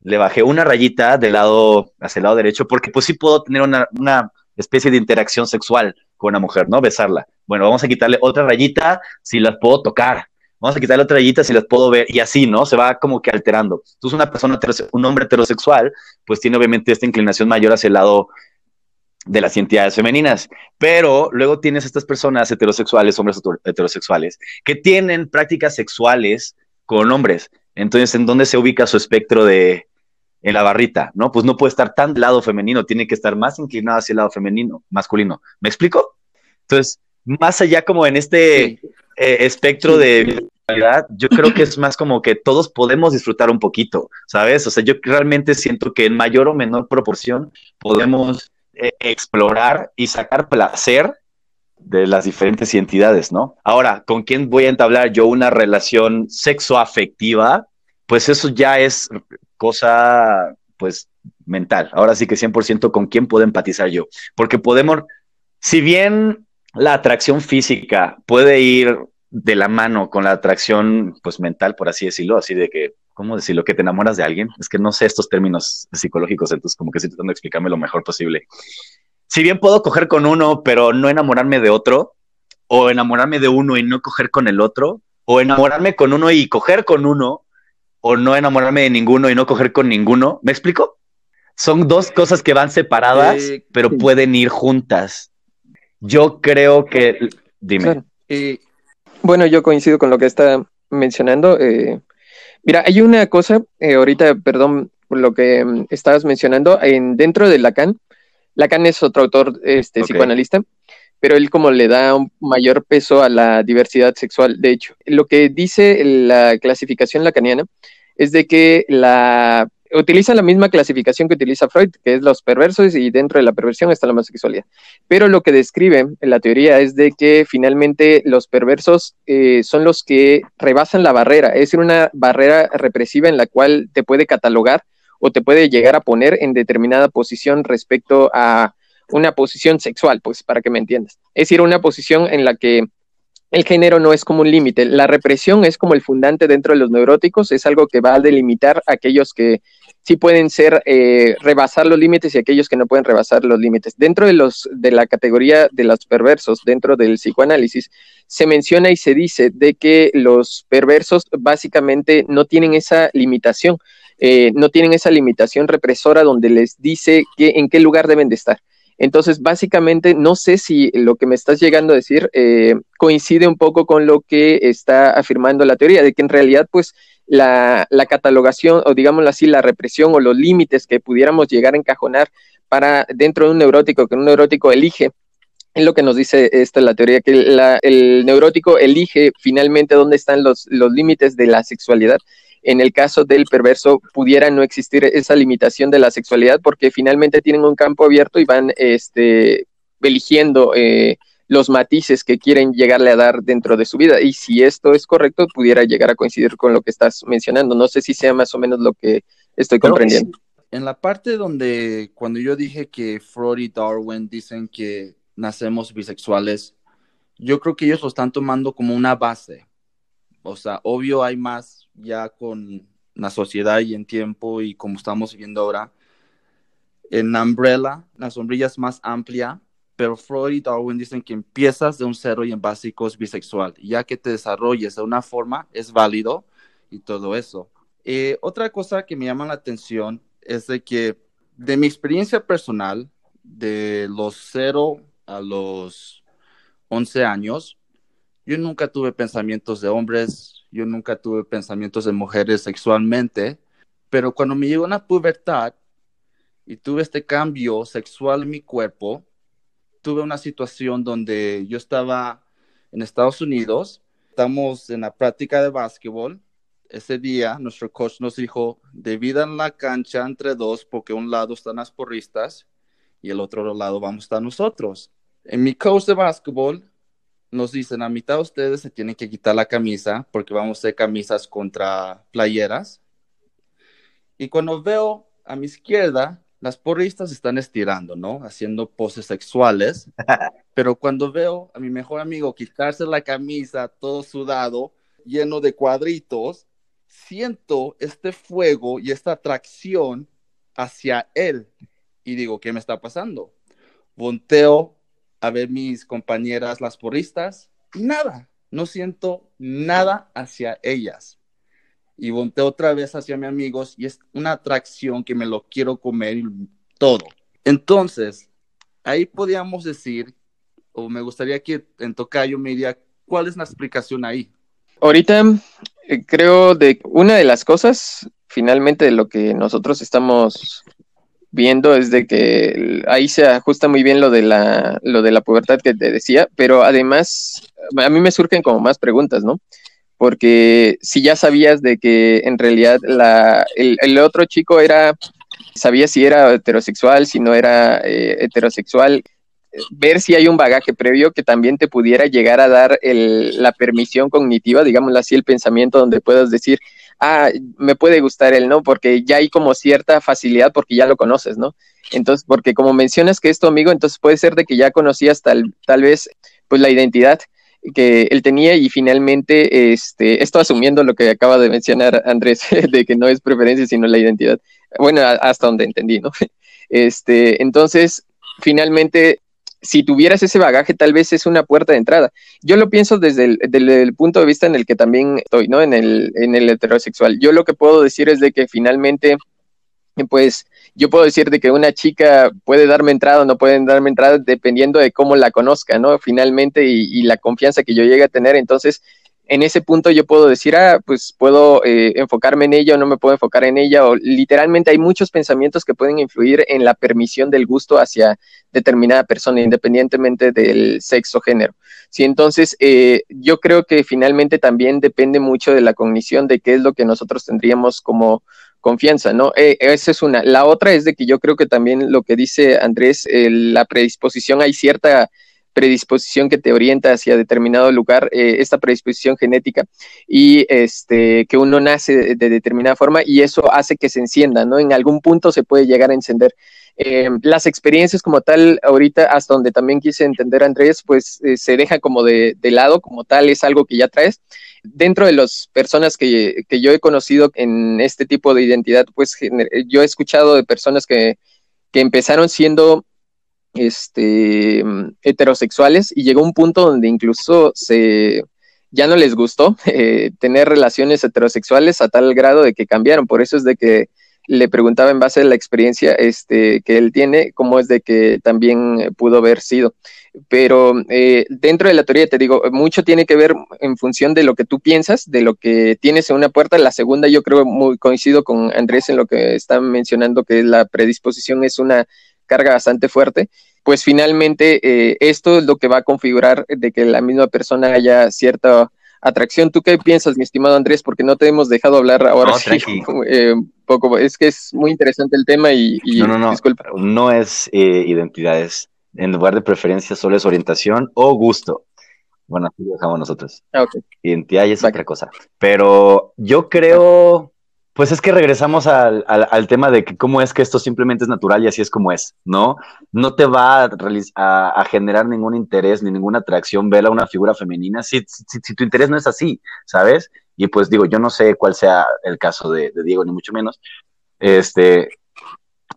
[0.03, 3.63] Le bajé una rayita del lado, hacia el lado derecho, porque pues sí puedo tener
[3.63, 6.81] una, una especie de interacción sexual con una mujer, ¿no?
[6.81, 7.27] Besarla.
[7.47, 10.27] Bueno, vamos a quitarle otra rayita si las puedo tocar.
[10.61, 12.07] Vamos a quitarle otra rayita si las puedo ver.
[12.09, 12.67] Y así, ¿no?
[12.67, 13.83] Se va como que alterando.
[13.95, 14.61] Entonces, una persona,
[14.93, 15.93] un hombre heterosexual,
[16.27, 18.29] pues tiene obviamente esta inclinación mayor hacia el lado
[19.27, 20.49] de las entidades femeninas.
[20.79, 26.57] Pero luego tienes estas personas heterosexuales, hombres heterosexuales, que tienen prácticas sexuales
[26.87, 27.51] con hombres.
[27.75, 29.87] Entonces, ¿en dónde se ubica su espectro de,
[30.43, 31.31] en la barrita, ¿no?
[31.33, 34.19] Pues no puede estar tan del lado femenino, tiene que estar más inclinado hacia el
[34.19, 35.43] lado femenino, masculino.
[35.61, 36.17] ¿Me explico?
[36.63, 38.81] Entonces, más allá como en este eh,
[39.17, 40.49] espectro de
[41.11, 44.67] yo creo que es más como que todos podemos disfrutar un poquito, ¿sabes?
[44.67, 50.07] O sea, yo realmente siento que en mayor o menor proporción podemos eh, explorar y
[50.07, 51.13] sacar placer
[51.77, 53.57] de las diferentes identidades, ¿no?
[53.65, 57.67] Ahora, ¿con quién voy a entablar yo una relación sexoafectiva?
[58.07, 59.09] Pues eso ya es
[59.57, 61.09] cosa, pues,
[61.47, 61.91] mental.
[61.93, 64.07] Ahora sí que 100% con quién puedo empatizar yo.
[64.35, 65.03] Porque podemos,
[65.61, 68.99] si bien la atracción física puede ir
[69.31, 73.37] de la mano con la atracción, pues, mental, por así decirlo, así de que, ¿cómo
[73.37, 73.65] decirlo?
[73.65, 74.49] Que te enamoras de alguien.
[74.59, 77.77] Es que no sé estos términos psicológicos, entonces como que estoy tratando de explicarme lo
[77.77, 78.47] mejor posible
[79.31, 82.15] si bien puedo coger con uno, pero no enamorarme de otro,
[82.67, 86.49] o enamorarme de uno y no coger con el otro, o enamorarme con uno y
[86.49, 87.43] coger con uno,
[88.01, 90.99] o no enamorarme de ninguno y no coger con ninguno, ¿me explico?
[91.57, 95.31] Son dos cosas que van separadas, eh, pero pueden ir juntas.
[96.01, 97.29] Yo creo que,
[97.61, 98.03] dime.
[98.29, 98.59] Eh,
[99.23, 101.57] bueno, yo coincido con lo que está mencionando.
[101.61, 102.01] Eh,
[102.63, 107.59] mira, hay una cosa, ahorita, perdón, por lo que mm, estabas mencionando, en, dentro de
[107.59, 107.99] Lacan,
[108.55, 110.63] Lacan es otro autor este, psicoanalista,
[111.19, 114.61] pero él como le da un mayor peso a la diversidad sexual.
[114.61, 117.65] De hecho, lo que dice la clasificación lacaniana
[118.17, 122.95] es de que la utiliza la misma clasificación que utiliza Freud, que es los perversos
[122.95, 124.65] y dentro de la perversión está la homosexualidad.
[125.09, 129.85] Pero lo que describe en la teoría es de que finalmente los perversos eh, son
[129.85, 134.27] los que rebasan la barrera, es decir, una barrera represiva en la cual te puede
[134.27, 134.85] catalogar
[135.19, 138.75] o te puede llegar a poner en determinada posición respecto a
[139.11, 141.19] una posición sexual, pues para que me entiendas.
[141.35, 142.85] Es decir, una posición en la que
[143.51, 144.85] el género no es como un límite.
[144.85, 148.21] La represión es como el fundante dentro de los neuróticos, es algo que va a
[148.21, 149.61] delimitar a aquellos que
[150.03, 153.95] sí pueden ser, eh, rebasar los límites y aquellos que no pueden rebasar los límites.
[153.97, 157.91] Dentro de, los, de la categoría de los perversos, dentro del psicoanálisis,
[158.27, 163.79] se menciona y se dice de que los perversos básicamente no tienen esa limitación.
[164.23, 168.35] Eh, no tienen esa limitación represora donde les dice que, en qué lugar deben de
[168.35, 168.61] estar.
[168.99, 173.57] Entonces, básicamente, no sé si lo que me estás llegando a decir eh, coincide un
[173.57, 176.93] poco con lo que está afirmando la teoría, de que en realidad, pues,
[177.31, 181.77] la, la, catalogación, o digámoslo así, la represión o los límites que pudiéramos llegar a
[181.77, 182.29] encajonar
[182.69, 185.13] para dentro de un neurótico, que un neurótico elige,
[185.73, 187.31] es lo que nos dice esta la teoría, que
[187.83, 192.19] el neurótico elige finalmente dónde están los, los límites de la sexualidad.
[192.63, 197.43] En el caso del perverso pudiera no existir esa limitación de la sexualidad porque finalmente
[197.43, 199.69] tienen un campo abierto y van este,
[200.03, 201.17] eligiendo eh,
[201.51, 204.21] los matices que quieren llegarle a dar dentro de su vida.
[204.21, 207.75] Y si esto es correcto, pudiera llegar a coincidir con lo que estás mencionando.
[207.75, 209.25] No sé si sea más o menos lo que
[209.57, 210.39] estoy comprendiendo.
[210.71, 216.77] En la parte donde cuando yo dije que Freud y Darwin dicen que nacemos bisexuales,
[217.37, 219.67] yo creo que ellos lo están tomando como una base.
[220.45, 222.87] O sea, obvio hay más ya con
[223.17, 225.93] la sociedad y en tiempo y como estamos viendo ahora.
[227.11, 229.61] En Umbrella, la sombrilla es más amplia,
[230.01, 233.75] pero Freud y Darwin dicen que empiezas de un cero y en básico es bisexual.
[233.83, 236.47] Ya que te desarrolles de una forma, es válido
[236.89, 237.69] y todo eso.
[238.03, 241.19] Eh, otra cosa que me llama la atención es de que
[241.55, 243.11] de mi experiencia personal,
[243.43, 246.25] de los cero a los
[246.89, 247.77] 11 años,
[248.47, 253.59] yo nunca tuve pensamientos de hombres, yo nunca tuve pensamientos de mujeres sexualmente,
[254.09, 255.75] pero cuando me llegó una pubertad
[256.65, 259.27] y tuve este cambio sexual en mi cuerpo,
[260.03, 262.45] tuve una situación donde yo estaba
[262.93, 266.41] en Estados Unidos, estamos en la práctica de básquetbol.
[266.89, 271.77] Ese día nuestro coach nos dijo, dividan la cancha entre dos porque un lado están
[271.77, 272.67] las porristas
[273.23, 275.13] y el otro lado vamos a estar nosotros.
[275.45, 276.91] En mi coach de básquetbol
[277.51, 280.81] nos dicen, a mitad de ustedes se tienen que quitar la camisa porque vamos a
[280.81, 283.01] hacer camisas contra playeras.
[284.39, 288.45] Y cuando veo a mi izquierda, las porristas están estirando, ¿no?
[288.45, 290.11] Haciendo poses sexuales.
[290.75, 294.93] Pero cuando veo a mi mejor amigo quitarse la camisa todo sudado,
[295.25, 296.67] lleno de cuadritos,
[297.07, 300.29] siento este fuego y esta atracción
[300.77, 301.69] hacia él.
[302.25, 303.53] Y digo, ¿qué me está pasando?
[304.15, 304.97] Volteo
[305.41, 311.40] a ver mis compañeras las porristas nada, no siento nada hacia ellas.
[312.21, 315.97] Y volteo otra vez hacia mis amigos y es una atracción que me lo quiero
[315.97, 316.43] comer
[316.99, 317.25] todo.
[317.65, 318.49] Entonces,
[319.03, 320.35] ahí podríamos decir,
[320.93, 324.51] o me gustaría que en Tocayo me diga, ¿cuál es la explicación ahí?
[325.01, 325.43] Ahorita
[326.07, 330.83] eh, creo de una de las cosas finalmente lo que nosotros estamos
[331.53, 335.41] viendo es de que ahí se ajusta muy bien lo de la, lo de la
[335.41, 339.59] pubertad que te decía, pero además a mí me surgen como más preguntas, ¿no?
[340.21, 345.15] Porque si ya sabías de que en realidad la, el, otro chico era,
[345.75, 349.23] sabía si era heterosexual, si no era eh, heterosexual,
[349.91, 353.73] ver si hay un bagaje previo que también te pudiera llegar a dar el, la
[353.73, 356.81] permisión cognitiva, digámoslo así, el pensamiento donde puedas decir,
[357.19, 358.83] ah, me puede gustar él, ¿no?
[358.83, 361.75] Porque ya hay como cierta facilidad porque ya lo conoces, ¿no?
[362.13, 365.41] Entonces, porque como mencionas que es tu amigo, entonces puede ser de que ya conocías
[365.41, 366.29] tal, tal vez,
[366.69, 367.41] pues la identidad
[367.95, 373.05] que él tenía y finalmente, este, esto asumiendo lo que acaba de mencionar Andrés, de
[373.05, 374.59] que no es preferencia, sino la identidad.
[374.99, 376.31] Bueno, hasta donde entendí, ¿no?
[376.93, 378.25] Este, entonces,
[378.61, 379.39] finalmente
[379.83, 382.33] si tuvieras ese bagaje, tal vez es una puerta de entrada.
[382.63, 385.81] Yo lo pienso desde el, punto de vista en el que también estoy, ¿no?
[385.81, 387.39] En el, en el heterosexual.
[387.41, 389.37] Yo lo que puedo decir es de que finalmente,
[390.29, 394.11] pues, yo puedo decir de que una chica puede darme entrada o no puede darme
[394.11, 396.19] entrada dependiendo de cómo la conozca, ¿no?
[396.19, 398.57] Finalmente, y, y la confianza que yo llegue a tener.
[398.57, 399.03] Entonces,
[399.51, 403.07] en ese punto yo puedo decir, ah, pues puedo eh, enfocarme en ella o no
[403.07, 406.95] me puedo enfocar en ella, o literalmente hay muchos pensamientos que pueden influir en la
[406.95, 408.39] permisión del gusto hacia
[408.71, 411.75] determinada persona, independientemente del sexo género.
[412.11, 416.75] Sí, entonces eh, yo creo que finalmente también depende mucho de la cognición de qué
[416.75, 418.43] es lo que nosotros tendríamos como
[418.81, 419.53] confianza, ¿no?
[419.57, 420.43] Eh, esa es una.
[420.43, 424.61] La otra es de que yo creo que también lo que dice Andrés, la predisposición,
[424.61, 425.31] hay cierta
[425.73, 429.85] predisposición que te orienta hacia determinado lugar, eh, esta predisposición genética,
[430.27, 434.79] y este, que uno nace de, determinada forma y eso hace que se encienda, ¿no?
[434.79, 436.55] En algún punto se puede llegar a encender.
[437.03, 441.79] Eh, las experiencias como tal, ahorita hasta donde también quise entender, Andrés, pues eh, se
[441.79, 444.43] deja como de, lado, como tal, es algo que ya traes.
[444.83, 449.35] Dentro de las personas que, que yo he conocido en este tipo de identidad, pues
[449.89, 451.39] yo he escuchado de personas que,
[451.91, 453.07] que empezaron siendo
[453.73, 454.85] este,
[455.23, 458.45] heterosexuales y llegó un punto donde incluso se,
[458.91, 463.27] ya no les gustó eh, tener relaciones heterosexuales a tal grado de que cambiaron.
[463.27, 464.11] Por eso es de que
[464.51, 468.41] le preguntaba en base a la experiencia este, que él tiene, cómo es de que
[468.43, 469.95] también pudo haber sido.
[470.49, 474.43] Pero eh, dentro de la teoría, te digo, mucho tiene que ver en función de
[474.43, 476.79] lo que tú piensas, de lo que tienes en una puerta.
[476.79, 480.85] La segunda, yo creo, muy coincido con Andrés en lo que está mencionando, que la
[480.85, 482.07] predisposición es una
[482.47, 483.51] carga bastante fuerte,
[483.85, 487.93] pues finalmente eh, esto es lo que va a configurar de que la misma persona
[487.93, 489.71] haya cierta atracción.
[489.71, 491.03] ¿Tú qué piensas, mi estimado Andrés?
[491.03, 492.79] Porque no te hemos dejado hablar ahora sí,
[493.27, 493.55] eh,
[493.85, 494.19] poco.
[494.19, 496.85] Es que es muy interesante el tema y, no, no, no, disculpa.
[496.97, 498.89] No es eh, identidades.
[499.17, 501.85] En lugar de preferencia, solo es orientación o gusto.
[502.47, 503.63] Bueno, así lo dejamos nosotros.
[503.73, 504.03] Ah, okay.
[504.23, 505.31] Identidad es otra cosa.
[505.59, 507.53] Pero yo creo
[507.93, 511.29] pues es que regresamos al, al, tema de que cómo es que esto simplemente es
[511.29, 512.77] natural y así es como es, ¿no?
[513.11, 518.03] No te va a, generar ningún interés ni ninguna atracción ver a una figura femenina
[518.03, 520.31] si, si, tu interés no es así, ¿sabes?
[520.57, 523.81] Y pues digo, yo no sé cuál sea el caso de, Diego, ni mucho menos,
[524.39, 525.09] este,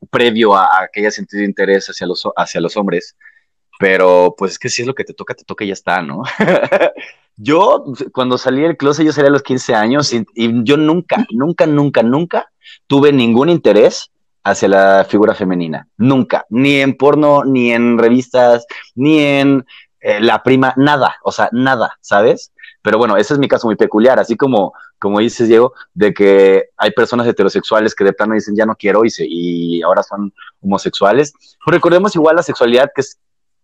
[0.10, 3.16] previo a, a, que haya sentido interés hacia los, hacia los hombres,
[3.84, 6.02] pero pues es que si es lo que te toca, te toca y ya está,
[6.02, 6.24] ¿no?
[7.36, 10.24] Yo, cuando salí del closet, yo salí a los 15 años y,
[10.64, 12.50] yo nunca, nunca, nunca, nunca
[12.88, 14.10] tuve ningún interés
[14.44, 15.90] hacia la figura femenina.
[15.98, 16.46] Nunca.
[16.50, 18.66] Ni en porno, ni en revistas,
[18.96, 19.66] ni en
[20.00, 21.16] eh, la prima, nada.
[21.24, 22.54] O sea, nada, ¿sabes?
[22.84, 24.18] Pero bueno, ese es mi caso muy peculiar.
[24.18, 28.66] Así como, como dices, Diego, de que hay personas heterosexuales que de plano dicen ya
[28.66, 31.34] no quiero y, y ahora son homosexuales.
[31.66, 33.20] recordemos igual la sexualidad, que es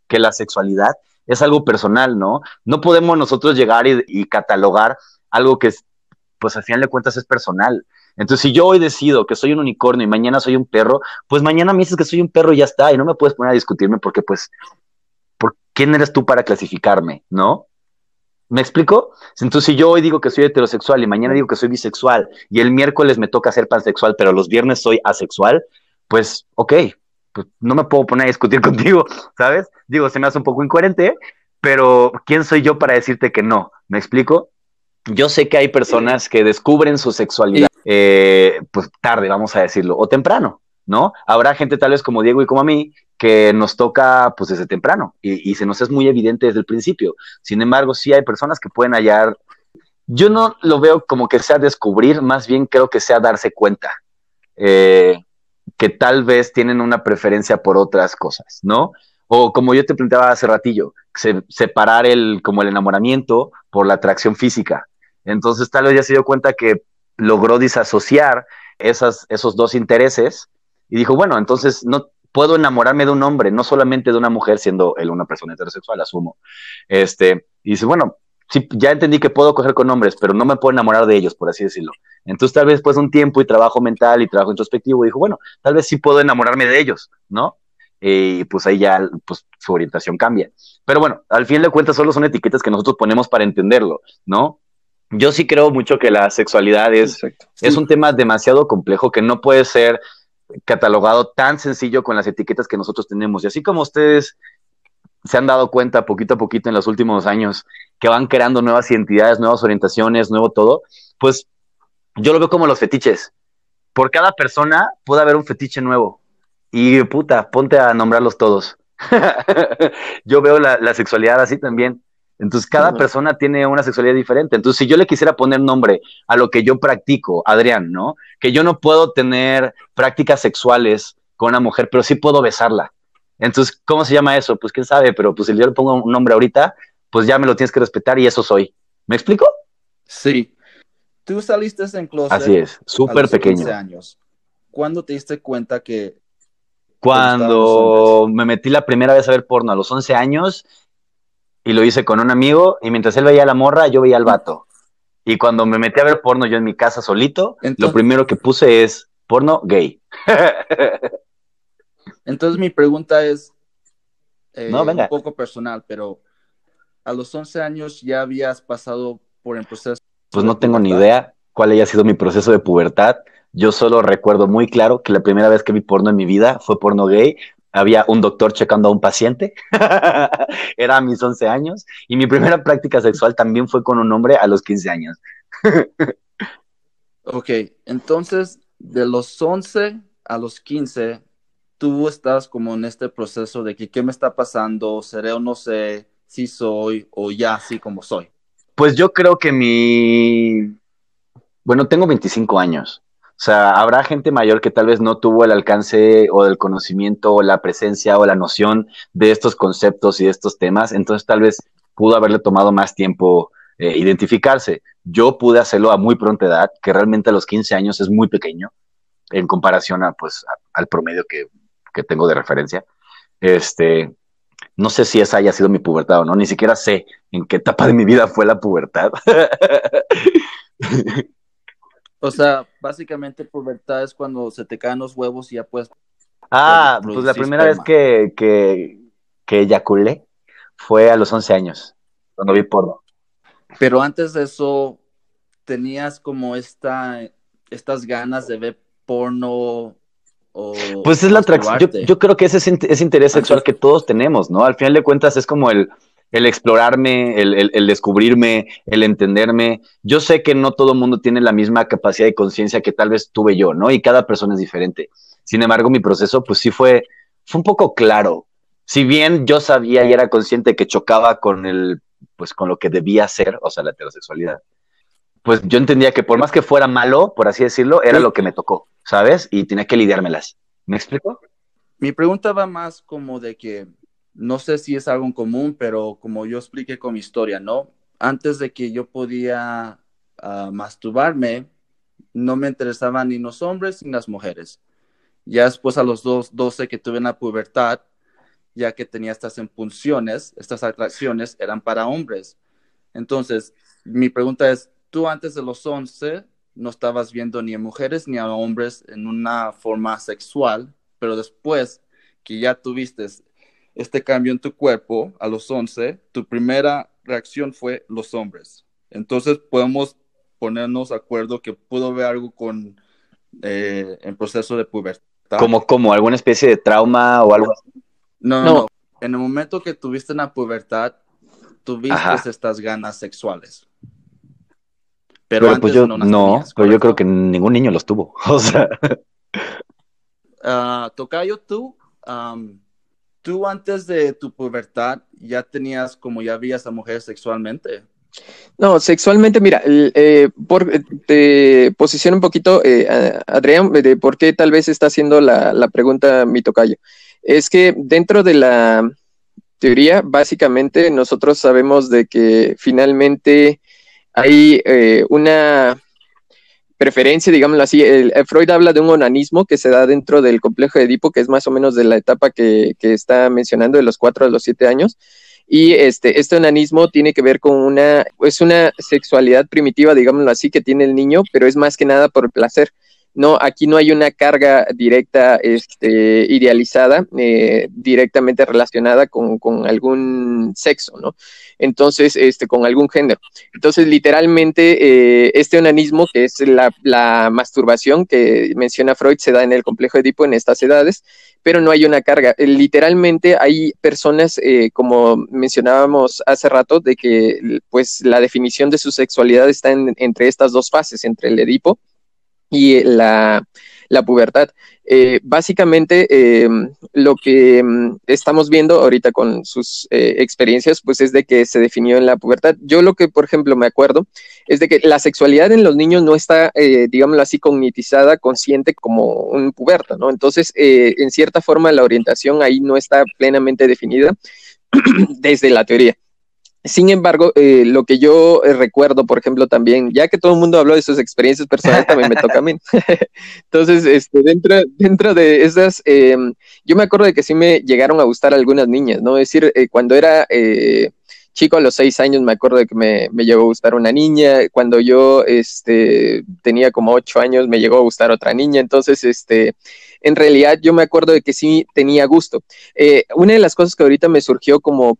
[0.10, 0.92] que la sexualidad
[1.30, 2.42] es algo personal, ¿no?
[2.66, 4.98] No podemos nosotros llegar y, catalogar
[5.30, 5.72] algo que,
[6.40, 7.86] pues al final de cuentas es personal.
[8.18, 11.44] Entonces, si yo hoy decido que soy un unicornio y mañana soy un perro, pues
[11.44, 13.52] mañana me dices que soy un perro y ya está, y no me puedes poner
[13.52, 14.50] a discutirme porque, pues,
[15.38, 17.68] ¿por quién eres tú para clasificarme, no?
[18.50, 19.12] ¿Me explico?
[19.40, 22.60] Entonces, si yo hoy digo que soy heterosexual y mañana digo que soy bisexual y
[22.60, 25.64] el miércoles me toca ser pansexual, pero los viernes soy asexual,
[26.08, 26.74] pues, ok,
[27.34, 29.06] pues no me puedo poner a discutir contigo,
[29.38, 29.68] ¿sabes?
[29.88, 31.16] Digo, se me hace un poco incoherente,
[31.62, 33.72] pero ¿quién soy yo para decirte que no?
[33.88, 34.50] ¿Me explico?
[35.06, 39.98] Yo sé que hay personas que descubren su sexualidad, eh, pues tarde, vamos a decirlo,
[39.98, 41.14] o temprano, ¿no?
[41.26, 44.66] Habrá gente tal vez como Diego y como a mí que nos toca pues desde
[44.66, 47.16] temprano y, se nos es muy evidente desde el principio.
[47.42, 49.38] Sin embargo, sí hay personas que pueden hallar.
[50.08, 53.92] Yo no lo veo como que sea descubrir, más bien creo que sea darse cuenta.
[54.56, 55.20] Eh,
[55.80, 58.92] que tal vez tienen una preferencia por otras cosas, ¿no?
[59.28, 60.94] O como yo te planteaba hace ratillo,
[61.48, 64.88] separar el, como el enamoramiento por la atracción física.
[65.24, 66.84] Entonces tal vez ya se dio cuenta que
[67.16, 68.46] logró disasociar
[68.78, 70.50] esas, esos dos intereses
[70.90, 74.60] y dijo, bueno, entonces no puedo enamorarme de un hombre, no solamente de una mujer,
[74.60, 76.36] siendo él una persona heterosexual, asumo.
[76.90, 78.18] Este, y dice, bueno,
[78.50, 81.36] sí, ya entendí que puedo coger con hombres, pero no me puedo enamorar de ellos,
[81.36, 81.92] por así decirlo.
[82.26, 85.40] Entonces, tal vez después de un tiempo y trabajo mental y trabajo introspectivo, dijo, bueno,
[85.62, 87.58] tal vez sí puedo enamorarme de ellos, ¿no?
[88.02, 90.50] Y pues ahí ya pues, su orientación cambia.
[90.86, 94.60] Pero bueno, al fin de cuentas solo son etiquetas que nosotros ponemos para entenderlo, ¿no?
[95.12, 97.20] Yo sí creo mucho que la sexualidad es,
[97.62, 100.00] es un tema demasiado complejo que no puede ser
[100.66, 103.44] catalogado tan sencillo con las etiquetas que nosotros tenemos.
[103.44, 104.38] Y así como ustedes
[105.24, 107.66] se han dado cuenta poquito a poquito en los últimos años
[108.00, 110.84] que van creando nuevas identidades, nuevas orientaciones, nuevo todo,
[111.18, 111.48] pues
[112.16, 113.34] yo lo veo como los fetiches.
[113.94, 116.22] Por cada persona puede haber un fetiche nuevo.
[116.72, 118.78] Y puta, ponte a nombrarlos todos.
[120.26, 122.04] yo veo la, la, sexualidad así también.
[122.38, 124.56] Entonces, cada persona tiene una sexualidad diferente.
[124.56, 128.16] Entonces, si yo le quisiera poner nombre a lo que yo practico, Adrián, ¿no?
[128.40, 132.94] Que yo no puedo tener prácticas sexuales con una mujer, pero sí puedo besarla.
[133.40, 134.56] Entonces, ¿cómo se llama eso?
[134.58, 136.76] Pues quién sabe, pero pues si yo le pongo un nombre ahorita,
[137.10, 138.74] pues ya me lo tienes que respetar y eso soy.
[139.08, 139.48] ¿Me explico?
[140.06, 140.56] Sí.
[141.24, 142.32] Tú saliste en closet.
[142.32, 143.68] Así es, súper pequeño.
[143.68, 144.20] años.
[144.72, 146.20] ¿Cuándo te diste cuenta que...
[147.00, 150.66] Cuando me metí la primera vez a ver porno a los 11 años
[151.64, 154.18] y lo hice con un amigo y mientras él veía a la morra, yo veía
[154.18, 154.68] al vato.
[155.24, 158.36] Y cuando me metí a ver porno yo en mi casa solito, lo primero que
[158.36, 160.02] puse es porno gay.
[162.26, 163.54] Entonces mi pregunta es
[164.54, 166.20] eh, un poco personal, pero
[167.10, 170.00] a los 11 años ya habías pasado por el proceso.
[170.30, 173.18] Pues no tengo ni idea cuál haya sido mi proceso de pubertad.
[173.52, 176.60] Yo solo recuerdo muy claro que la primera vez que vi porno en mi vida
[176.60, 177.36] fue porno gay.
[177.72, 179.56] Había un doctor checando a un paciente.
[180.78, 181.84] Era a mis 11 años.
[182.08, 185.18] Y mi primera práctica sexual también fue con un hombre a los 15 años.
[187.24, 187.50] ok,
[187.86, 191.24] entonces de los 11 a los 15
[191.80, 195.56] tú estás como en este proceso de que qué me está pasando, seré o no
[195.56, 198.30] sé si soy o ya así como soy.
[198.76, 200.78] Pues yo creo que mi...
[201.64, 203.02] Bueno, tengo 25 años.
[203.32, 207.34] O sea, habrá gente mayor que tal vez no tuvo el alcance o el conocimiento
[207.34, 211.40] o la presencia o la noción de estos conceptos y de estos temas, entonces tal
[211.42, 211.58] vez
[211.96, 214.84] pudo haberle tomado más tiempo eh, identificarse.
[215.04, 218.28] Yo pude hacerlo a muy pronta edad, que realmente a los 15 años es muy
[218.28, 218.72] pequeño
[219.32, 221.48] en comparación a, pues, al promedio que
[221.94, 222.84] que tengo de referencia.
[223.40, 224.16] Este,
[224.80, 227.58] no sé si esa haya sido mi pubertad o no, ni siquiera sé en qué
[227.58, 229.12] etapa de mi vida fue la pubertad.
[232.22, 235.90] o sea, básicamente pubertad es cuando se te caen los huevos y ya puedes...
[236.50, 239.02] Ah, pues la primera vez que, que,
[239.46, 240.26] que eyaculé
[240.78, 241.94] fue a los 11 años,
[242.34, 243.02] cuando vi porno.
[243.80, 244.98] Pero antes de eso,
[245.66, 247.20] tenías como esta,
[247.70, 249.98] estas ganas de ver porno
[250.54, 251.78] pues es la atracción.
[252.06, 254.66] Yo, creo que ese es interés sexual que todos tenemos, ¿no?
[254.66, 255.90] Al final de cuentas es como el,
[256.32, 259.82] el explorarme, el, el, descubrirme, el entenderme.
[260.04, 263.10] Yo sé que no todo el mundo tiene la misma capacidad de conciencia que tal
[263.10, 263.90] vez tuve yo, ¿no?
[263.92, 265.10] Y cada persona es diferente.
[265.44, 267.04] Sin embargo, mi proceso, pues sí fue,
[267.46, 268.46] fue un poco claro.
[268.86, 272.02] Si bien yo sabía y era consciente que chocaba con el,
[272.36, 274.60] pues con lo que debía ser, o sea, la heterosexualidad,
[275.42, 278.42] pues yo entendía que por más que fuera malo, por así decirlo, era lo que
[278.42, 278.88] me tocó.
[279.10, 279.48] ¿Sabes?
[279.50, 280.56] Y tenía que lidiármelas.
[280.86, 281.40] ¿Me explico?
[281.98, 283.88] Mi pregunta va más como de que
[284.36, 287.92] no sé si es algo en común, pero como yo expliqué con mi historia, ¿no?
[288.20, 290.00] Antes de que yo podía
[290.44, 291.68] uh, masturbarme,
[292.34, 294.80] no me interesaban ni los hombres ni las mujeres.
[295.44, 298.02] Ya después a los dos, 12 que tuve en la pubertad,
[298.76, 302.60] ya que tenía estas impulsiones, estas atracciones eran para hombres.
[303.16, 306.46] Entonces, mi pregunta es, tú antes de los 11
[306.76, 312.02] no estabas viendo ni a mujeres ni a hombres en una forma sexual, pero después
[312.44, 313.26] que ya tuviste
[313.96, 318.86] este cambio en tu cuerpo a los 11, tu primera reacción fue los hombres.
[319.10, 320.16] Entonces podemos
[320.58, 323.00] ponernos de acuerdo que pudo ver algo con
[323.62, 325.58] eh, en proceso de pubertad.
[325.58, 327.92] Como, como alguna especie de trauma o algo así.
[328.40, 328.88] No, no,
[329.20, 331.16] En el momento que tuviste la pubertad,
[331.84, 333.89] tuviste estas ganas sexuales.
[335.50, 338.34] Pero, pues yo no, pero yo creo que ningún niño los tuvo.
[338.48, 338.88] O sea.
[340.64, 341.98] Uh, Tocayo, tú,
[343.42, 348.04] tú antes de tu pubertad ya tenías como ya vías a mujeres sexualmente.
[348.78, 350.88] No, sexualmente, mira, eh, por,
[351.26, 355.88] te posiciona un poquito, eh, Adrián, de por qué tal vez está haciendo la, la
[355.88, 356.96] pregunta mi tocayo.
[357.42, 359.10] Es que dentro de la
[359.80, 363.80] teoría, básicamente nosotros sabemos de que finalmente
[364.34, 365.98] hay eh, una,
[367.00, 368.04] preferencia, digámoslo así.
[368.04, 371.40] El, Freud habla de un onanismo que se da dentro del complejo de Edipo, que
[371.40, 374.64] es más o menos de la etapa que, está mencionando, de los cuatro a los
[374.64, 375.18] siete años.
[375.66, 380.70] Y este, este onanismo tiene que ver con una, es una sexualidad primitiva, digámoslo así,
[380.70, 382.90] que tiene el niño, pero es más que nada por placer
[383.40, 391.18] no, aquí no hay una carga directa, este, idealizada, eh, directamente relacionada con, algún sexo,
[391.22, 391.38] ¿no?
[391.78, 393.40] Entonces, este, con algún género.
[393.74, 399.72] Entonces, literalmente, eh, este onanismo, que es la, masturbación que menciona Freud, se da en
[399.72, 401.24] el complejo Edipo en estas edades,
[401.64, 402.54] pero no hay una carga.
[402.58, 404.60] Eh, literalmente hay personas,
[404.92, 410.74] como mencionábamos hace rato, de que pues la definición de su sexualidad está entre estas
[410.74, 412.00] dos fases, entre el Edipo
[412.70, 413.64] y la,
[414.26, 414.70] pubertad.
[415.06, 416.70] Eh, básicamente, eh,
[417.14, 421.80] lo que mm, estamos viendo ahorita con sus eh, experiencias, pues es de que se
[421.80, 422.76] definió en la pubertad.
[422.82, 424.28] Yo lo que, por ejemplo, me acuerdo
[424.68, 426.72] es de que la sexualidad en los niños no está,
[427.10, 430.30] digámoslo así, cognitizada, consciente como un puberto, ¿no?
[430.30, 434.36] Entonces, en cierta forma, la orientación ahí no está plenamente definida
[435.40, 436.16] desde la teoría.
[436.86, 440.60] Sin embargo, eh, lo que yo eh, recuerdo, por ejemplo, también, ya que todo el
[440.60, 442.76] mundo habló de sus experiencias personales, también me toca a mí.
[443.66, 446.38] Entonces, este, dentro, dentro de esas, eh,
[446.86, 449.38] yo me acuerdo de que sí me llegaron a gustar algunas niñas, ¿no?
[449.38, 450.48] Es decir, cuando era
[451.54, 454.14] chico a los seis años, me acuerdo de que me, me, llegó a gustar una
[454.14, 454.70] niña.
[454.72, 458.80] Cuando yo este, tenía como ocho años, me llegó a gustar otra niña.
[458.80, 459.74] Entonces, este,
[460.22, 462.64] en realidad yo me acuerdo de que sí tenía gusto.
[463.36, 465.18] una de las cosas que ahorita me surgió como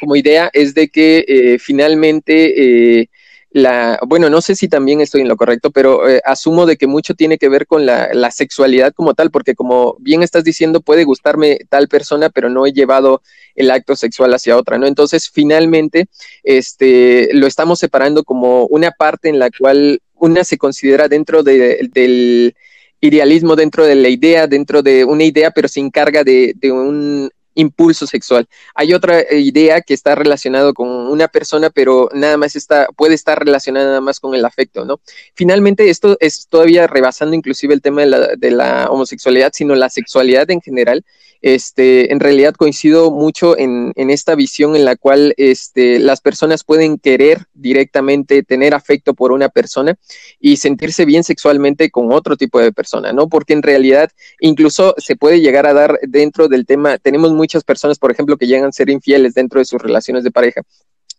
[0.00, 3.08] como idea es de que eh, finalmente eh,
[3.52, 6.86] la, bueno, no sé si también estoy en lo correcto, pero eh, asumo de que
[6.86, 10.80] mucho tiene que ver con la, la, sexualidad como tal, porque como bien estás diciendo,
[10.80, 13.22] puede gustarme tal persona, pero no he llevado
[13.54, 14.86] el acto sexual hacia otra, ¿no?
[14.86, 16.06] Entonces, finalmente,
[16.42, 21.90] este, lo estamos separando como una parte en la cual una se considera dentro de,
[21.92, 22.54] del
[23.02, 27.30] idealismo, dentro de la idea, dentro de una idea, pero se encarga de, de un
[27.54, 28.46] impulso sexual.
[28.74, 33.14] Hay otra eh, idea que está relacionado con una persona, pero nada más está, puede
[33.14, 35.00] estar relacionada nada más con el afecto, ¿no?
[35.34, 39.90] Finalmente, esto es todavía rebasando inclusive el tema de la, de la homosexualidad, sino la
[39.90, 41.04] sexualidad en general,
[41.42, 46.98] este, en realidad coincido mucho en, esta visión en la cual este, las personas pueden
[46.98, 49.96] querer directamente tener afecto por una persona
[50.38, 53.28] y sentirse bien sexualmente con otro tipo de persona, ¿no?
[53.28, 57.98] Porque en realidad incluso se puede llegar a dar dentro del tema, tenemos muchas personas,
[57.98, 60.62] por ejemplo, que llegan a ser infieles dentro de sus relaciones de pareja.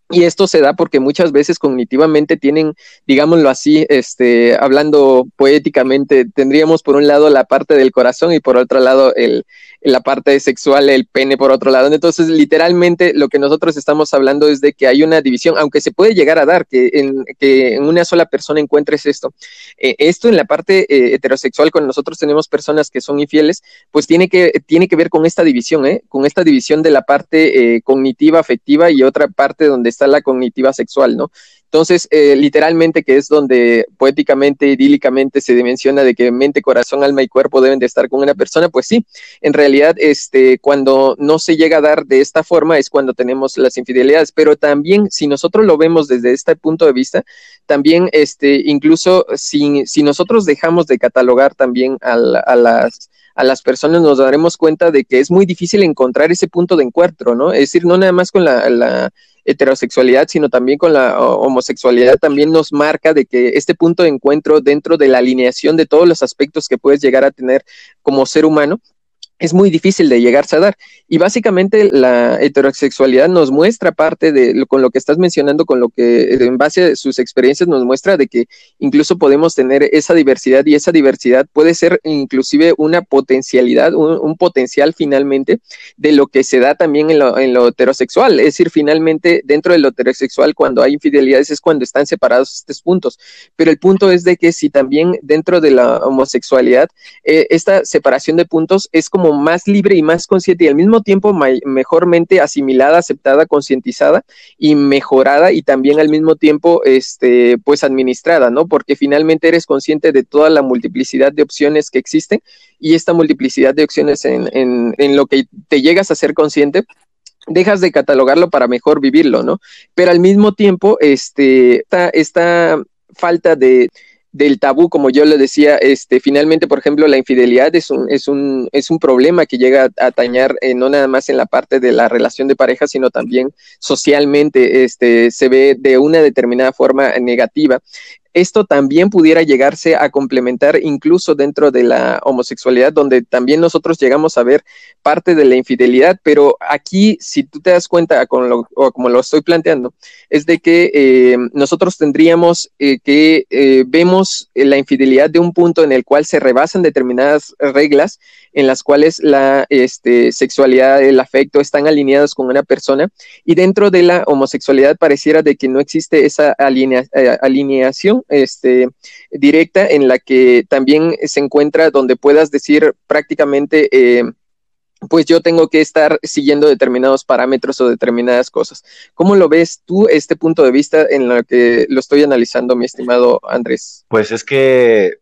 [0.09, 2.75] Y esto se da porque muchas veces cognitivamente tienen,
[3.07, 8.57] digámoslo así, este, hablando poéticamente, tendríamos por un lado la parte del corazón y por
[8.57, 9.45] otro lado el,
[9.83, 11.91] la parte sexual, el pene por otro lado.
[11.91, 15.91] Entonces, literalmente lo que nosotros estamos hablando es de que hay una división, aunque se
[15.91, 19.33] puede llegar a dar que en, que en una sola persona encuentres esto.
[19.77, 23.61] Eh, esto en la parte eh, heterosexual, cuando nosotros tenemos personas que son infieles,
[23.91, 26.03] pues tiene que, tiene que ver con esta división, ¿eh?
[26.07, 30.73] con esta división de la parte cognitiva, afectiva y otra parte donde está la cognitiva
[30.73, 31.31] sexual, ¿no?
[31.73, 37.23] Entonces, eh, literalmente, que es donde poéticamente, idílicamente se menciona de que mente, corazón, alma
[37.23, 39.03] y cuerpo deben de estar con una persona, pues sí,
[39.41, 43.57] en realidad, este, cuando no se llega a dar de esta forma es cuando tenemos
[43.57, 47.23] las infidelidades, pero también si nosotros lo vemos desde este punto de vista,
[47.65, 54.03] también, este, incluso si, si nosotros dejamos de catalogar también a, las a las personas
[54.03, 57.51] nos daremos cuenta de que es muy difícil encontrar ese punto de encuentro, ¿no?
[57.51, 59.11] Es decir, no nada más con la
[59.45, 64.61] heterosexualidad, sino también con la homosexualidad, también nos marca de que este punto de encuentro
[64.61, 67.65] dentro de la alineación de todos los aspectos que puedes llegar a tener
[68.01, 68.79] como ser humano,
[69.43, 70.77] es muy difícil de llegarse a dar.
[71.09, 75.81] Y básicamente la heterosexualidad nos muestra parte de lo, con lo que estás mencionando, con
[75.81, 78.45] lo que en base a sus experiencias nos muestra de que
[78.79, 84.93] incluso podemos tener esa diversidad y esa diversidad puede ser inclusive una potencialidad, un, potencial
[84.93, 85.59] finalmente
[85.97, 88.39] de lo que se da también en lo, en lo, heterosexual.
[88.39, 92.81] Es decir, finalmente dentro de lo heterosexual cuando hay infidelidades es cuando están separados estos
[92.81, 93.19] puntos.
[93.57, 96.87] Pero el punto es de que si también dentro de la homosexualidad
[97.25, 101.01] eh, esta separación de puntos es como más libre y más consciente y al mismo
[101.01, 101.33] tiempo
[101.65, 104.23] mejormente asimilada, aceptada, concientizada
[104.57, 108.67] y mejorada y también al mismo tiempo este pues administrada, ¿no?
[108.67, 112.41] Porque finalmente eres consciente de toda la multiplicidad de opciones que existen
[112.79, 116.83] y esta multiplicidad de opciones en, en, lo que te llegas a ser consciente
[117.47, 119.59] dejas de catalogarlo para mejor vivirlo, ¿no?
[119.93, 122.81] Pero al mismo tiempo, este, esta
[123.13, 123.89] falta de,
[124.33, 128.27] del tabú, como yo le decía, este, finalmente, por ejemplo, la infidelidad es un, es
[128.27, 131.79] un, es un problema que llega a atañar eh, no nada más en la parte
[131.79, 137.17] de la relación de pareja, sino también socialmente, este, se ve de una determinada forma
[137.19, 137.79] negativa
[138.33, 144.37] esto también pudiera llegarse a complementar incluso dentro de la homosexualidad, donde también nosotros llegamos
[144.37, 144.63] a ver
[145.01, 149.93] parte de la infidelidad, pero aquí, si tú te das cuenta, como lo estoy planteando,
[150.29, 155.83] es de que eh, nosotros tendríamos eh, que eh, vemos la infidelidad de un punto
[155.83, 158.19] en el cual se rebasan determinadas reglas
[158.53, 163.09] en las cuales la este, sexualidad, el afecto están alineados con una persona
[163.43, 168.89] y dentro de la homosexualidad pareciera de que no existe esa eh, alineación este,
[169.31, 173.89] directa en la que también se encuentra donde puedas decir prácticamente...
[173.91, 174.23] Eh,
[175.09, 178.83] pues yo tengo que estar siguiendo determinados parámetros o determinadas cosas.
[179.13, 182.85] ¿Cómo lo ves tú este punto de vista en lo que lo estoy analizando, mi
[182.85, 184.05] estimado Andrés?
[184.07, 185.17] Pues es que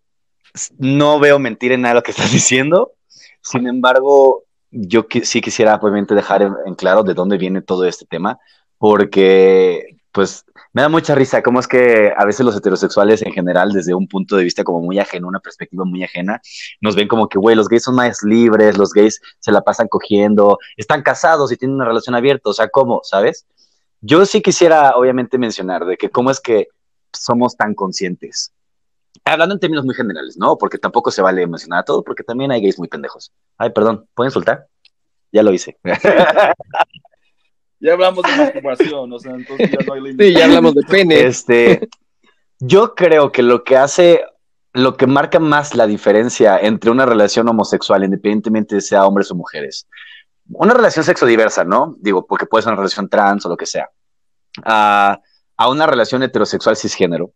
[0.78, 2.94] no veo mentir en nada lo que estás diciendo.
[3.42, 8.40] Sin embargo, yo sí quisiera obviamente dejar en, claro de dónde viene todo este tema,
[8.78, 13.72] porque pues me da mucha risa cómo es que a veces los heterosexuales en general,
[13.72, 16.42] desde un punto de vista como muy ajeno, una perspectiva muy ajena,
[16.82, 19.88] nos ven como que, güey, los gays son más libres, los gays se la pasan
[19.88, 23.02] cogiendo, están casados y tienen una relación abierta, o sea, ¿cómo?
[23.04, 23.46] ¿Sabes?
[24.02, 26.68] Yo sí quisiera obviamente mencionar de que cómo es que
[27.14, 28.54] somos tan conscientes
[29.26, 30.58] hablando en términos muy generales, ¿no?
[30.58, 33.32] Porque tampoco se vale mencionar a todo, porque también hay gays muy pendejos.
[33.58, 34.68] Ay, perdón, ¿pueden soltar?
[35.32, 35.78] Ya lo hice.
[37.82, 40.28] ya hablamos de masturbación, o sea, entonces ya no hay límite.
[40.28, 41.22] Sí, ya hablamos de pene.
[41.22, 41.90] Este,
[42.60, 44.24] yo creo que lo que hace,
[44.74, 49.36] lo que marca más la diferencia entre una relación homosexual, independientemente de sea hombres o
[49.36, 49.88] mujeres,
[50.54, 51.96] una relación sexo diversa, ¿no?
[52.00, 53.90] Digo, porque puede ser una relación trans o lo que sea,
[54.64, 55.20] a,
[55.58, 57.32] a una relación heterosexual cisgénero,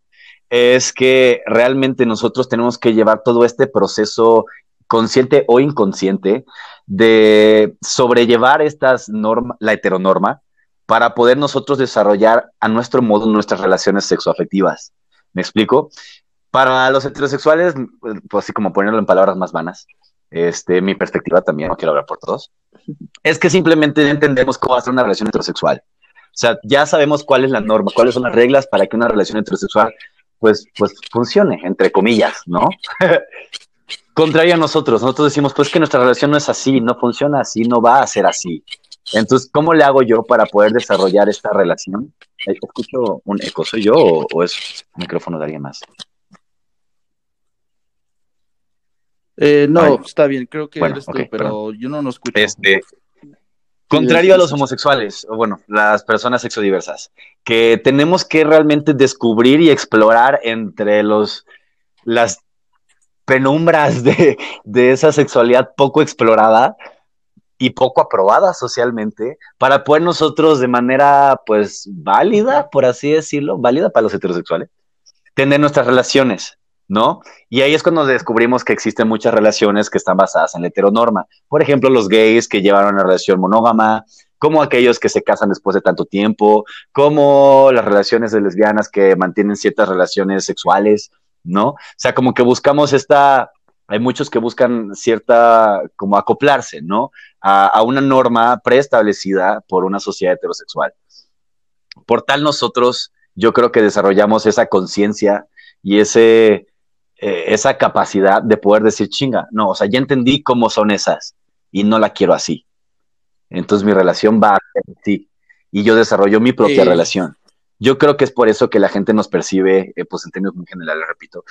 [0.50, 4.46] es que realmente nosotros tenemos que llevar todo este proceso
[4.88, 6.46] consciente o inconsciente
[6.86, 10.42] de sobrellevar estas normas, la heteronorma,
[10.86, 14.94] para poder nosotros desarrollar a nuestro modo nuestras relaciones sexoafectivas.
[15.34, 15.90] ¿Me explico?
[16.52, 17.74] Para los heterosexuales,
[18.30, 19.88] pues así como ponerlo en palabras más vanas,
[20.30, 22.52] este, mi perspectiva también, no quiero hablar por todos,
[23.24, 25.84] es que simplemente entendemos cómo hacer una relación heterosexual.
[26.36, 29.08] O sea, ya sabemos cuál es la norma, cuáles son las reglas para que una
[29.08, 29.94] relación heterosexual
[30.40, 32.68] pues, pues funcione, entre comillas, ¿no?
[34.16, 37.64] Contrario a nosotros, nosotros decimos, pues que nuestra relación no es así, no funciona así,
[37.64, 38.64] no va a ser así.
[39.12, 42.14] Entonces, ¿cómo le hago yo para poder desarrollar esta relación?
[42.38, 43.66] ¿Escucho un eco?
[43.66, 45.82] ¿Soy yo o, es micrófono de alguien más?
[49.36, 52.40] Eh, no, está bien, creo que eres tú, pero yo no lo escucho.
[52.40, 52.80] Este,
[53.90, 57.12] Contrario a los homosexuales, o bueno, las personas sexodiversas,
[57.44, 61.46] que tenemos que realmente descubrir y explorar entre los
[62.06, 62.45] las
[63.26, 66.76] penumbras de, de esa sexualidad poco explorada
[67.58, 73.90] y poco aprobada socialmente para poder nosotros de manera pues válida, por así decirlo, válida
[73.90, 74.70] para los heterosexuales,
[75.34, 76.58] tener nuestras relaciones
[76.88, 77.22] ¿no?
[77.50, 81.26] Y ahí es cuando descubrimos que existen muchas relaciones que están basadas en la heteronorma.
[81.48, 84.06] Por ejemplo, los gays que llevan una relación monógama,
[84.38, 89.16] como aquellos que se casan después de tanto tiempo, como las relaciones de lesbianas que
[89.16, 91.12] mantienen ciertas relaciones sexuales,
[91.46, 91.70] ¿no?
[91.70, 93.52] O sea, como que buscamos esta,
[93.88, 97.12] hay muchos que buscan cierta, como acoplarse, ¿no?
[97.40, 100.94] A, a una norma preestablecida por una sociedad heterosexual.
[102.06, 105.48] Por tal nosotros, yo creo que desarrollamos esa conciencia
[105.82, 106.68] y ese,
[107.18, 111.36] eh, esa capacidad de poder decir, chinga, no, o sea, ya entendí cómo son esas
[111.72, 112.66] y no la quiero así.
[113.50, 114.60] Entonces mi relación va a
[115.00, 115.30] así
[115.72, 117.38] y yo desarrollo mi propia relación.
[117.80, 120.56] Yo creo que es por eso que la gente nos percibe, eh, pues en términos
[120.56, 121.44] muy generales, repito,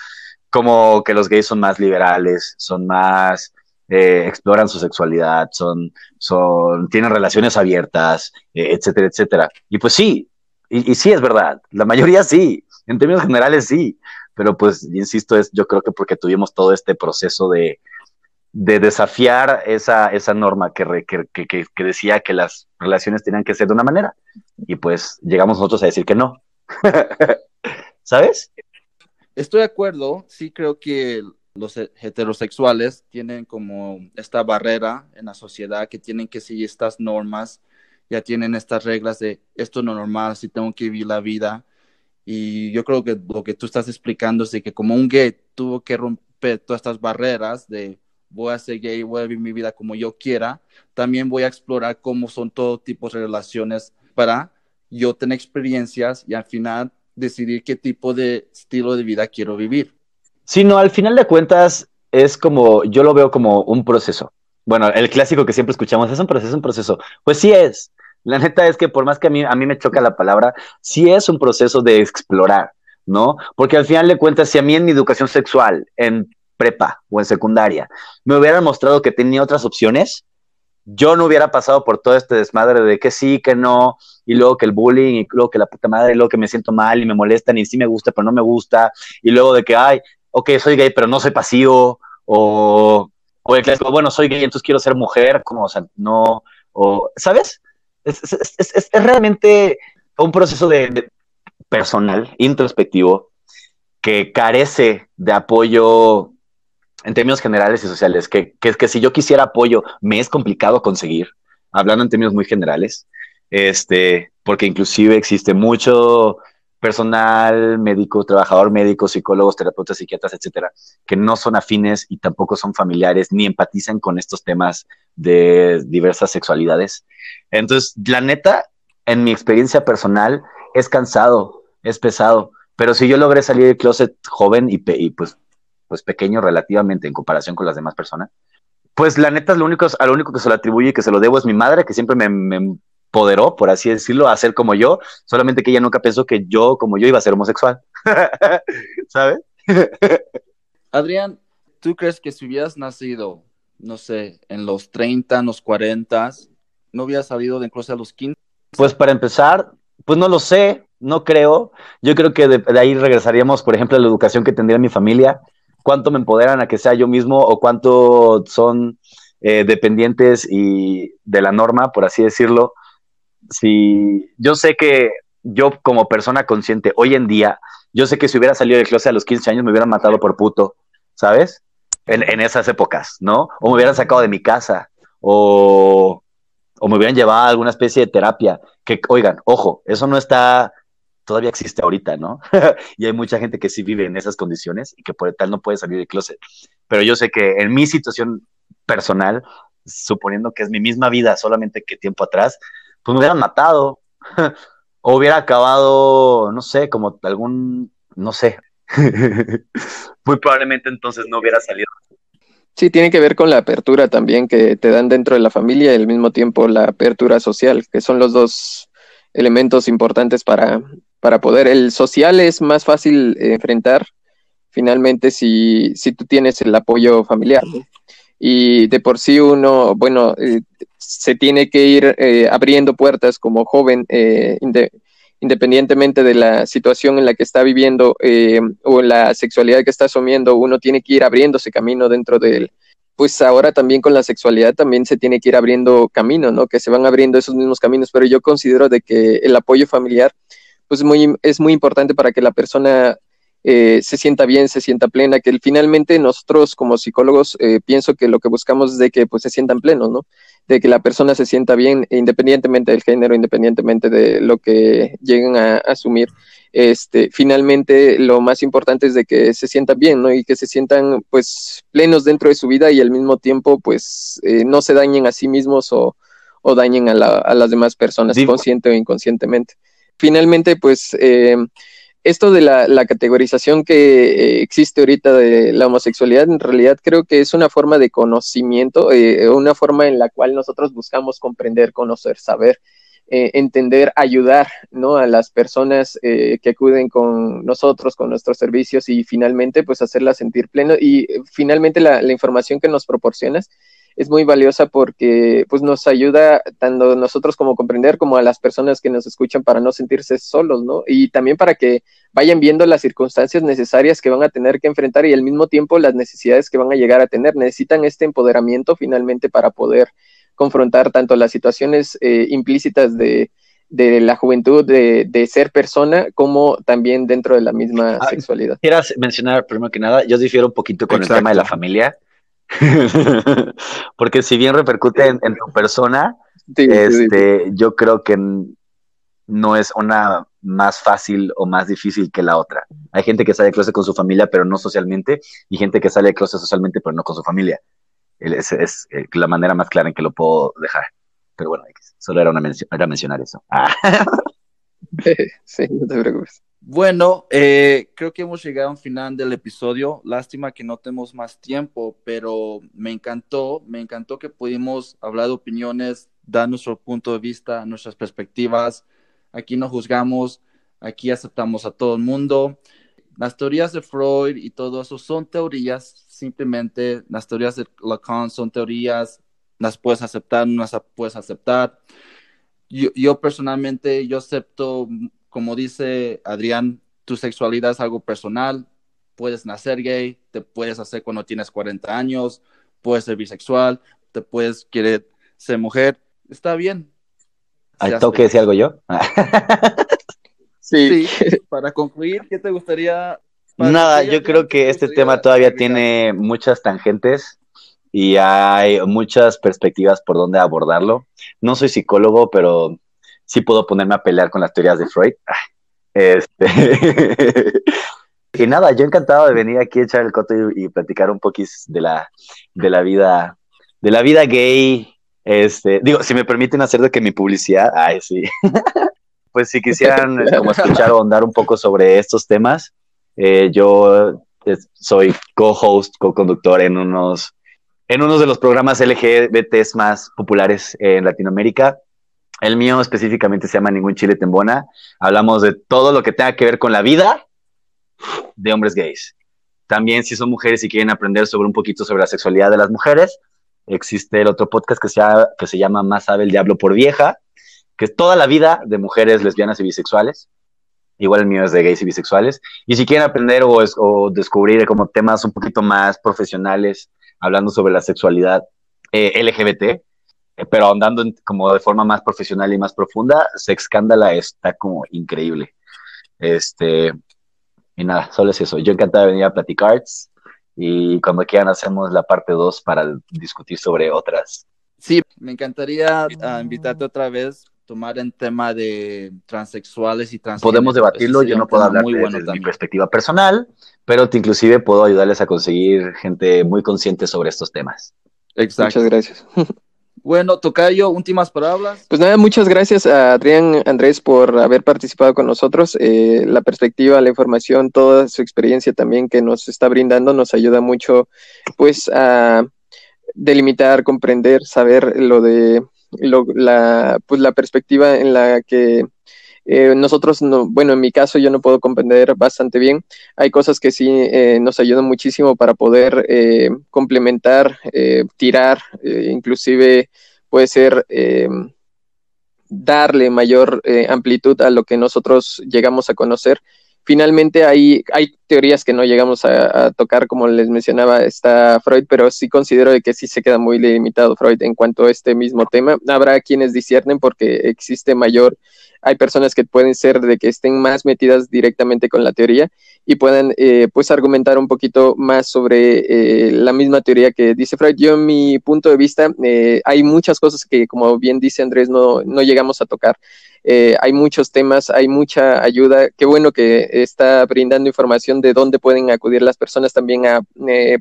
[0.50, 3.52] como que los gays son más liberales, son más,
[3.88, 9.48] eh, exploran su sexualidad, son, son, tienen relaciones abiertas, etcétera, etcétera.
[9.68, 10.30] Y pues sí,
[10.70, 13.98] y, sí es verdad, la mayoría sí, en términos generales sí,
[14.34, 17.80] pero pues, insisto, es yo creo que porque tuvimos todo este proceso de,
[18.56, 23.52] de desafiar esa, esa norma que, que, que, que, decía que las relaciones tenían que
[23.52, 24.14] ser de una manera.
[24.56, 26.40] Y pues llegamos nosotros a decir que no.
[28.04, 28.52] ¿Sabes?
[29.34, 31.22] Estoy de acuerdo, sí creo que
[31.56, 37.60] los heterosexuales tienen como esta barrera en la sociedad que tienen que seguir estas normas,
[38.08, 41.64] ya tienen estas reglas de esto no es normal, si tengo que vivir la vida
[42.24, 45.36] y yo creo que lo que tú estás explicando es de que como un gay
[45.56, 47.98] tuvo que romper todas estas barreras de
[48.30, 50.60] voy a ser gay, voy a vivir mi vida como yo quiera,
[50.94, 54.52] también voy a explorar cómo son todo tipo de relaciones para
[54.90, 59.94] yo tener experiencias y al final decidir qué tipo de estilo de vida quiero vivir.
[60.44, 64.32] Sí, no, al final de cuentas es como, yo lo veo como un proceso.
[64.66, 66.98] Bueno, el clásico que siempre escuchamos es un proceso, un proceso.
[67.22, 67.92] Pues sí es,
[68.24, 70.54] la neta es que por más que a mí, a mí me choca la palabra,
[70.80, 72.72] sí es un proceso de explorar,
[73.06, 73.36] ¿no?
[73.56, 77.20] Porque al final de cuentas, si a mí en mi educación sexual, en prepa o
[77.20, 77.88] en secundaria,
[78.24, 80.24] me hubieran mostrado que tenía otras opciones,
[80.84, 83.96] yo no hubiera pasado por todo este desmadre de que sí, que no,
[84.26, 86.48] y luego que el bullying, y luego que la puta madre, y luego que me
[86.48, 88.92] siento mal y me molestan y sí me gusta, pero no me gusta,
[89.22, 90.00] y luego de que, ay,
[90.30, 93.10] ok, soy gay, pero no soy pasivo, o,
[93.42, 96.42] o el bueno, soy gay, entonces quiero ser mujer, como, o sea, no,
[96.72, 97.62] o, ¿sabes?
[98.04, 99.78] Es, realmente
[100.18, 101.08] un proceso de
[101.68, 103.30] personal, introspectivo,
[104.02, 106.33] que carece de apoyo
[107.04, 110.82] en términos generales y sociales, que, que, que si yo quisiera apoyo, me es complicado
[110.82, 111.28] conseguir,
[111.70, 113.06] hablando en términos muy generales,
[113.50, 116.38] este, porque inclusive existe mucho
[116.80, 120.70] personal médico, trabajador médico, psicólogos, terapeutas, psiquiatras, etcétera,
[121.06, 124.86] que no son afines y tampoco son familiares ni empatizan con estos temas
[125.16, 127.06] de diversas sexualidades.
[127.50, 128.66] Entonces, la neta,
[129.06, 130.42] en mi experiencia personal,
[130.74, 135.38] es cansado, es pesado, pero si yo logré salir del closet joven y, y pues
[135.94, 138.30] pues pequeño relativamente en comparación con las demás personas.
[138.94, 141.12] Pues la neta, lo único, a lo único que se lo atribuye y que se
[141.12, 144.54] lo debo es mi madre, que siempre me, me empoderó, por así decirlo, a ser
[144.54, 147.80] como yo, solamente que ella nunca pensó que yo, como yo, iba a ser homosexual.
[149.08, 149.38] ¿Sabes?
[150.90, 151.38] Adrián,
[151.78, 153.44] ¿tú crees que si hubieras nacido,
[153.78, 156.30] no sé, en los 30, en los 40,
[156.90, 158.36] no hubieras salido de incluso a los 15?
[158.76, 159.70] Pues para empezar,
[160.04, 161.70] pues no lo sé, no creo.
[162.02, 164.88] Yo creo que de, de, ahí regresaríamos, por ejemplo, a la educación que tendría mi
[164.88, 165.40] familia
[165.84, 168.98] cuánto me empoderan a que sea yo mismo o cuánto son
[169.42, 172.72] eh, dependientes y de la norma, por así decirlo.
[173.50, 175.10] Si yo sé que
[175.42, 177.60] yo como persona consciente hoy en día,
[177.92, 180.18] yo sé que si hubiera salido del closet a los 15 años me hubieran matado
[180.18, 180.74] por puto,
[181.14, 181.62] ¿sabes?
[182.06, 183.48] En, esas épocas, ¿no?
[183.60, 184.88] O me hubieran sacado de mi casa,
[185.20, 186.22] o,
[186.80, 188.58] o me hubieran llevado a alguna especie de terapia.
[188.84, 190.72] Que, oigan, ojo, eso no está
[191.24, 192.40] todavía existe ahorita, ¿no?
[192.96, 195.60] y hay mucha gente que sí vive en esas condiciones y que por tal no
[195.60, 196.38] puede salir del closet.
[196.88, 198.46] Pero yo sé que en mi situación
[198.86, 199.42] personal,
[199.84, 202.58] suponiendo que es mi misma vida, solamente que tiempo atrás,
[203.02, 204.00] pues me hubieran matado
[205.00, 208.58] o hubiera acabado, no sé, como algún, no sé.
[210.24, 211.86] Muy probablemente entonces no hubiera salido.
[212.76, 215.92] Sí, tiene que ver con la apertura también que te dan dentro de la familia
[215.92, 218.90] y al mismo tiempo la apertura social, que son los dos
[219.32, 220.82] elementos importantes para,
[221.24, 221.66] para poder.
[221.68, 224.06] El social es más fácil enfrentar
[224.68, 227.62] finalmente si, si tú tienes el apoyo familiar.
[228.38, 230.60] Y de por sí uno, bueno, eh,
[230.98, 234.90] se tiene que ir eh, abriendo puertas como joven, eh, inde
[235.40, 238.14] independientemente de la situación en la que está viviendo
[238.82, 242.72] o la sexualidad que está asumiendo, uno tiene que ir abriéndose camino dentro de él.
[243.16, 246.66] Pues ahora también con la sexualidad también se tiene que ir abriendo camino, ¿no?
[246.66, 250.32] Que se van abriendo esos mismos caminos, pero yo considero de que el apoyo familiar
[250.88, 253.16] pues muy, es muy importante para que la persona
[253.66, 258.28] eh, se sienta bien, se sienta plena, que finalmente nosotros como psicólogos eh, pienso que
[258.28, 260.26] lo que buscamos es de que pues se sientan plenos, ¿no?
[260.68, 265.56] De que la persona se sienta bien independientemente del género, independientemente de lo que lleguen
[265.56, 266.28] a, a asumir.
[266.72, 270.30] Este, finalmente lo más importante es de que se sientan bien, ¿no?
[270.30, 274.40] Y que se sientan pues plenos dentro de su vida y al mismo tiempo pues
[274.42, 276.16] eh, no se dañen a sí mismos o,
[276.60, 279.76] o dañen a, la, a las demás personas, consciente o inconscientemente
[280.18, 281.56] finalmente, pues eh,
[282.24, 287.24] esto de la, la categorización que eh, existe ahorita de la homosexualidad, en realidad creo
[287.24, 291.92] que es una forma de conocimiento, eh, una forma en la cual nosotros buscamos comprender,
[291.92, 292.80] conocer, saber,
[293.26, 295.16] eh, entender, ayudar ¿no?
[295.16, 300.68] a las personas que acuden con nosotros, con nuestros servicios y finalmente pues hacerlas sentir
[300.68, 303.68] pleno y finalmente la, la información que nos proporcionas
[304.16, 309.00] es muy valiosa porque pues nos ayuda tanto nosotros como comprender como a las personas
[309.00, 311.02] que nos escuchan para no sentirse solos, ¿no?
[311.06, 312.02] Y también para que
[312.32, 315.98] vayan viendo las circunstancias necesarias que van a tener que enfrentar y al mismo tiempo
[315.98, 317.56] las necesidades que van a llegar a tener.
[317.56, 320.08] Necesitan este empoderamiento finalmente para poder
[320.54, 323.50] confrontar tanto las situaciones eh, implícitas de,
[323.88, 328.78] de la juventud, de, de, ser persona, como también dentro de la misma ah, sexualidad.
[328.80, 331.34] Quieras mencionar, primero que nada, yo difiero un poquito con Exacto.
[331.34, 332.16] el tema de la familia.
[334.16, 336.36] Porque si bien repercute en, en tu persona,
[336.76, 337.70] sí, este, sí, sí.
[337.74, 338.36] yo creo que
[339.46, 342.84] no es una más fácil o más difícil que la otra.
[343.12, 346.10] Hay gente que sale de closet con su familia, pero no socialmente, y gente que
[346.10, 347.80] sale de closet socialmente, pero no con su familia.
[348.38, 351.04] Es, es, es la manera más clara en que lo puedo dejar.
[351.56, 351.84] Pero bueno,
[352.18, 353.62] solo era, una era mencionar eso.
[353.70, 353.94] Ah.
[355.64, 356.62] sí, no te preocupes.
[356.86, 360.20] Bueno, eh, creo que hemos llegado al final del episodio.
[360.22, 365.52] Lástima que no tenemos más tiempo, pero me encantó, me encantó que pudimos hablar de
[365.52, 369.06] opiniones, dar nuestro punto de vista, nuestras perspectivas.
[369.50, 370.60] Aquí no juzgamos,
[371.00, 372.78] aquí aceptamos a todo el mundo.
[373.38, 378.70] Las teorías de Freud y todo eso son teorías, simplemente las teorías de Lacan son
[378.70, 379.40] teorías,
[379.78, 381.98] las puedes aceptar, no las puedes aceptar.
[382.90, 385.08] Yo, yo personalmente, yo acepto,
[385.54, 388.88] como dice Adrián, tu sexualidad es algo personal,
[389.36, 392.60] puedes nacer gay, te puedes hacer cuando tienes 40 años,
[393.02, 394.00] puedes ser bisexual,
[394.32, 396.18] te puedes querer ser mujer,
[396.50, 397.08] está bien.
[398.00, 398.96] ¿Tengo que decir algo yo?
[400.80, 401.28] sí.
[401.68, 403.38] Para concluir, ¿qué te gustaría?
[403.76, 407.60] Nada, yo creo que este tema todavía tiene muchas tangentes
[408.10, 411.28] y hay muchas perspectivas por donde abordarlo.
[411.60, 412.98] No soy psicólogo, pero
[413.44, 415.34] sí puedo ponerme a pelear con las teorías de Freud.
[416.12, 416.66] Este...
[418.52, 421.70] y nada, yo encantado de venir aquí a echar el coto y, platicar un poquito
[421.88, 422.28] de la,
[422.74, 423.58] de la vida,
[424.00, 425.14] de la vida gay.
[425.44, 428.44] Este, digo, si me permiten hacer de que mi publicidad, ay, sí.
[429.52, 432.92] pues si quisieran como escuchar o andar un poco sobre estos temas,
[433.36, 437.54] eh, yo eh, soy co-host, co-conductor en unos,
[438.08, 441.98] en uno de los programas LGBT más populares en Latinoamérica.
[442.60, 444.86] El mío específicamente se llama Ningún Chile Tembona.
[445.18, 447.46] Hablamos de todo lo que tenga que ver con la vida
[448.56, 449.36] de hombres gays.
[449.86, 452.90] También si son mujeres y quieren aprender sobre un poquito sobre la sexualidad de las
[452.90, 453.38] mujeres,
[453.86, 457.38] existe el otro podcast que se, llama, Más sabe el diablo por vieja,
[457.96, 460.48] que es toda la vida de mujeres lesbianas y bisexuales.
[461.18, 462.60] Igual el mío es de gays y bisexuales.
[462.86, 467.92] Y si quieren aprender o, o descubrir como temas un poquito más profesionales, hablando sobre
[467.92, 468.64] la sexualidad
[469.12, 470.02] eh, LGBT,
[470.56, 475.04] eh, pero andando como de forma más profesional y más profunda, Sex Scandala está como
[475.10, 475.74] increíble.
[476.38, 477.12] Este,
[477.96, 478.78] y nada, solo es eso.
[478.78, 480.02] Yo encantado de venir a platicar
[480.76, 484.66] y cuando quieran hacemos la parte 2 para discutir sobre otras.
[484.98, 490.62] Sí, me encantaría ah, invitarte otra vez tomar en tema de transexuales y trans.
[490.62, 493.68] Podemos debatirlo, yo no puedo hablar muy desde mi perspectiva personal,
[494.04, 498.14] pero te inclusive puedo ayudarles a conseguir gente muy consciente sobre estos temas.
[498.54, 499.00] Exacto.
[499.00, 499.46] Muchas gracias.
[500.24, 502.06] Bueno, Tocayo, últimas palabras.
[502.08, 505.98] Pues nada, muchas gracias a Adrián Andrés por haber participado con nosotros.
[506.00, 510.80] Eh, la perspectiva, la información, toda su experiencia también que nos está brindando nos ayuda
[510.80, 511.28] mucho
[511.76, 512.66] pues a
[513.34, 519.04] delimitar, comprender, saber lo de lo, la, pues, la perspectiva en la que
[519.66, 523.04] eh, nosotros, no, bueno, en mi caso yo no puedo comprender bastante bien.
[523.36, 527.78] Hay cosas que sí eh, nos ayudan muchísimo para poder eh, complementar,
[528.36, 530.10] tirar, inclusive
[530.48, 531.06] puede ser
[532.68, 536.60] darle mayor amplitud a lo que nosotros llegamos a conocer.
[537.06, 542.30] Finalmente hay, hay teorías que no llegamos a, tocar, como les mencionaba, está Freud, pero
[542.30, 545.66] sí considero de que sí se queda muy limitado Freud en cuanto a este mismo
[545.66, 545.98] tema.
[546.08, 548.56] Habrá quienes disciernen porque existe mayor
[549.04, 552.70] hay personas que pueden ser de que estén más metidas directamente con la teoría
[553.06, 555.98] y puedan eh, pues argumentar un poquito más sobre
[556.48, 557.96] eh, la misma teoría que dice Freud.
[557.98, 561.88] Yo en mi punto de vista eh, hay muchas cosas que como bien dice Andrés
[561.90, 563.16] no, no llegamos a tocar.
[563.64, 566.10] Hay muchos temas, hay mucha ayuda.
[566.10, 570.42] Qué bueno que está brindando información de dónde pueden acudir las personas también a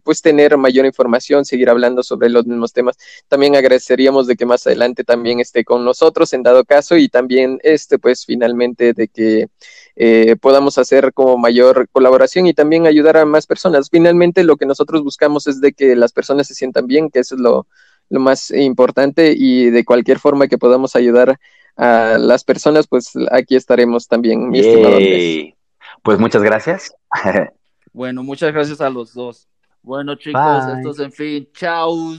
[0.03, 2.97] pues tener mayor información, seguir hablando sobre los mismos temas.
[3.27, 7.59] También agradeceríamos de que más adelante también esté con nosotros en dado caso y también
[7.63, 9.47] este pues finalmente de que
[9.95, 13.89] eh, podamos hacer como mayor colaboración y también ayudar a más personas.
[13.91, 17.35] Finalmente lo que nosotros buscamos es de que las personas se sientan bien, que eso
[17.35, 17.67] es lo,
[18.09, 21.39] más importante y de cualquier forma que podamos ayudar
[21.75, 24.97] a las personas, pues aquí estaremos también, mi estimado
[26.01, 26.93] Pues muchas gracias.
[27.93, 29.47] bueno, muchas gracias a los dos.
[29.81, 31.49] Bueno, chicos, esto es en fin.
[31.53, 32.15] Chao.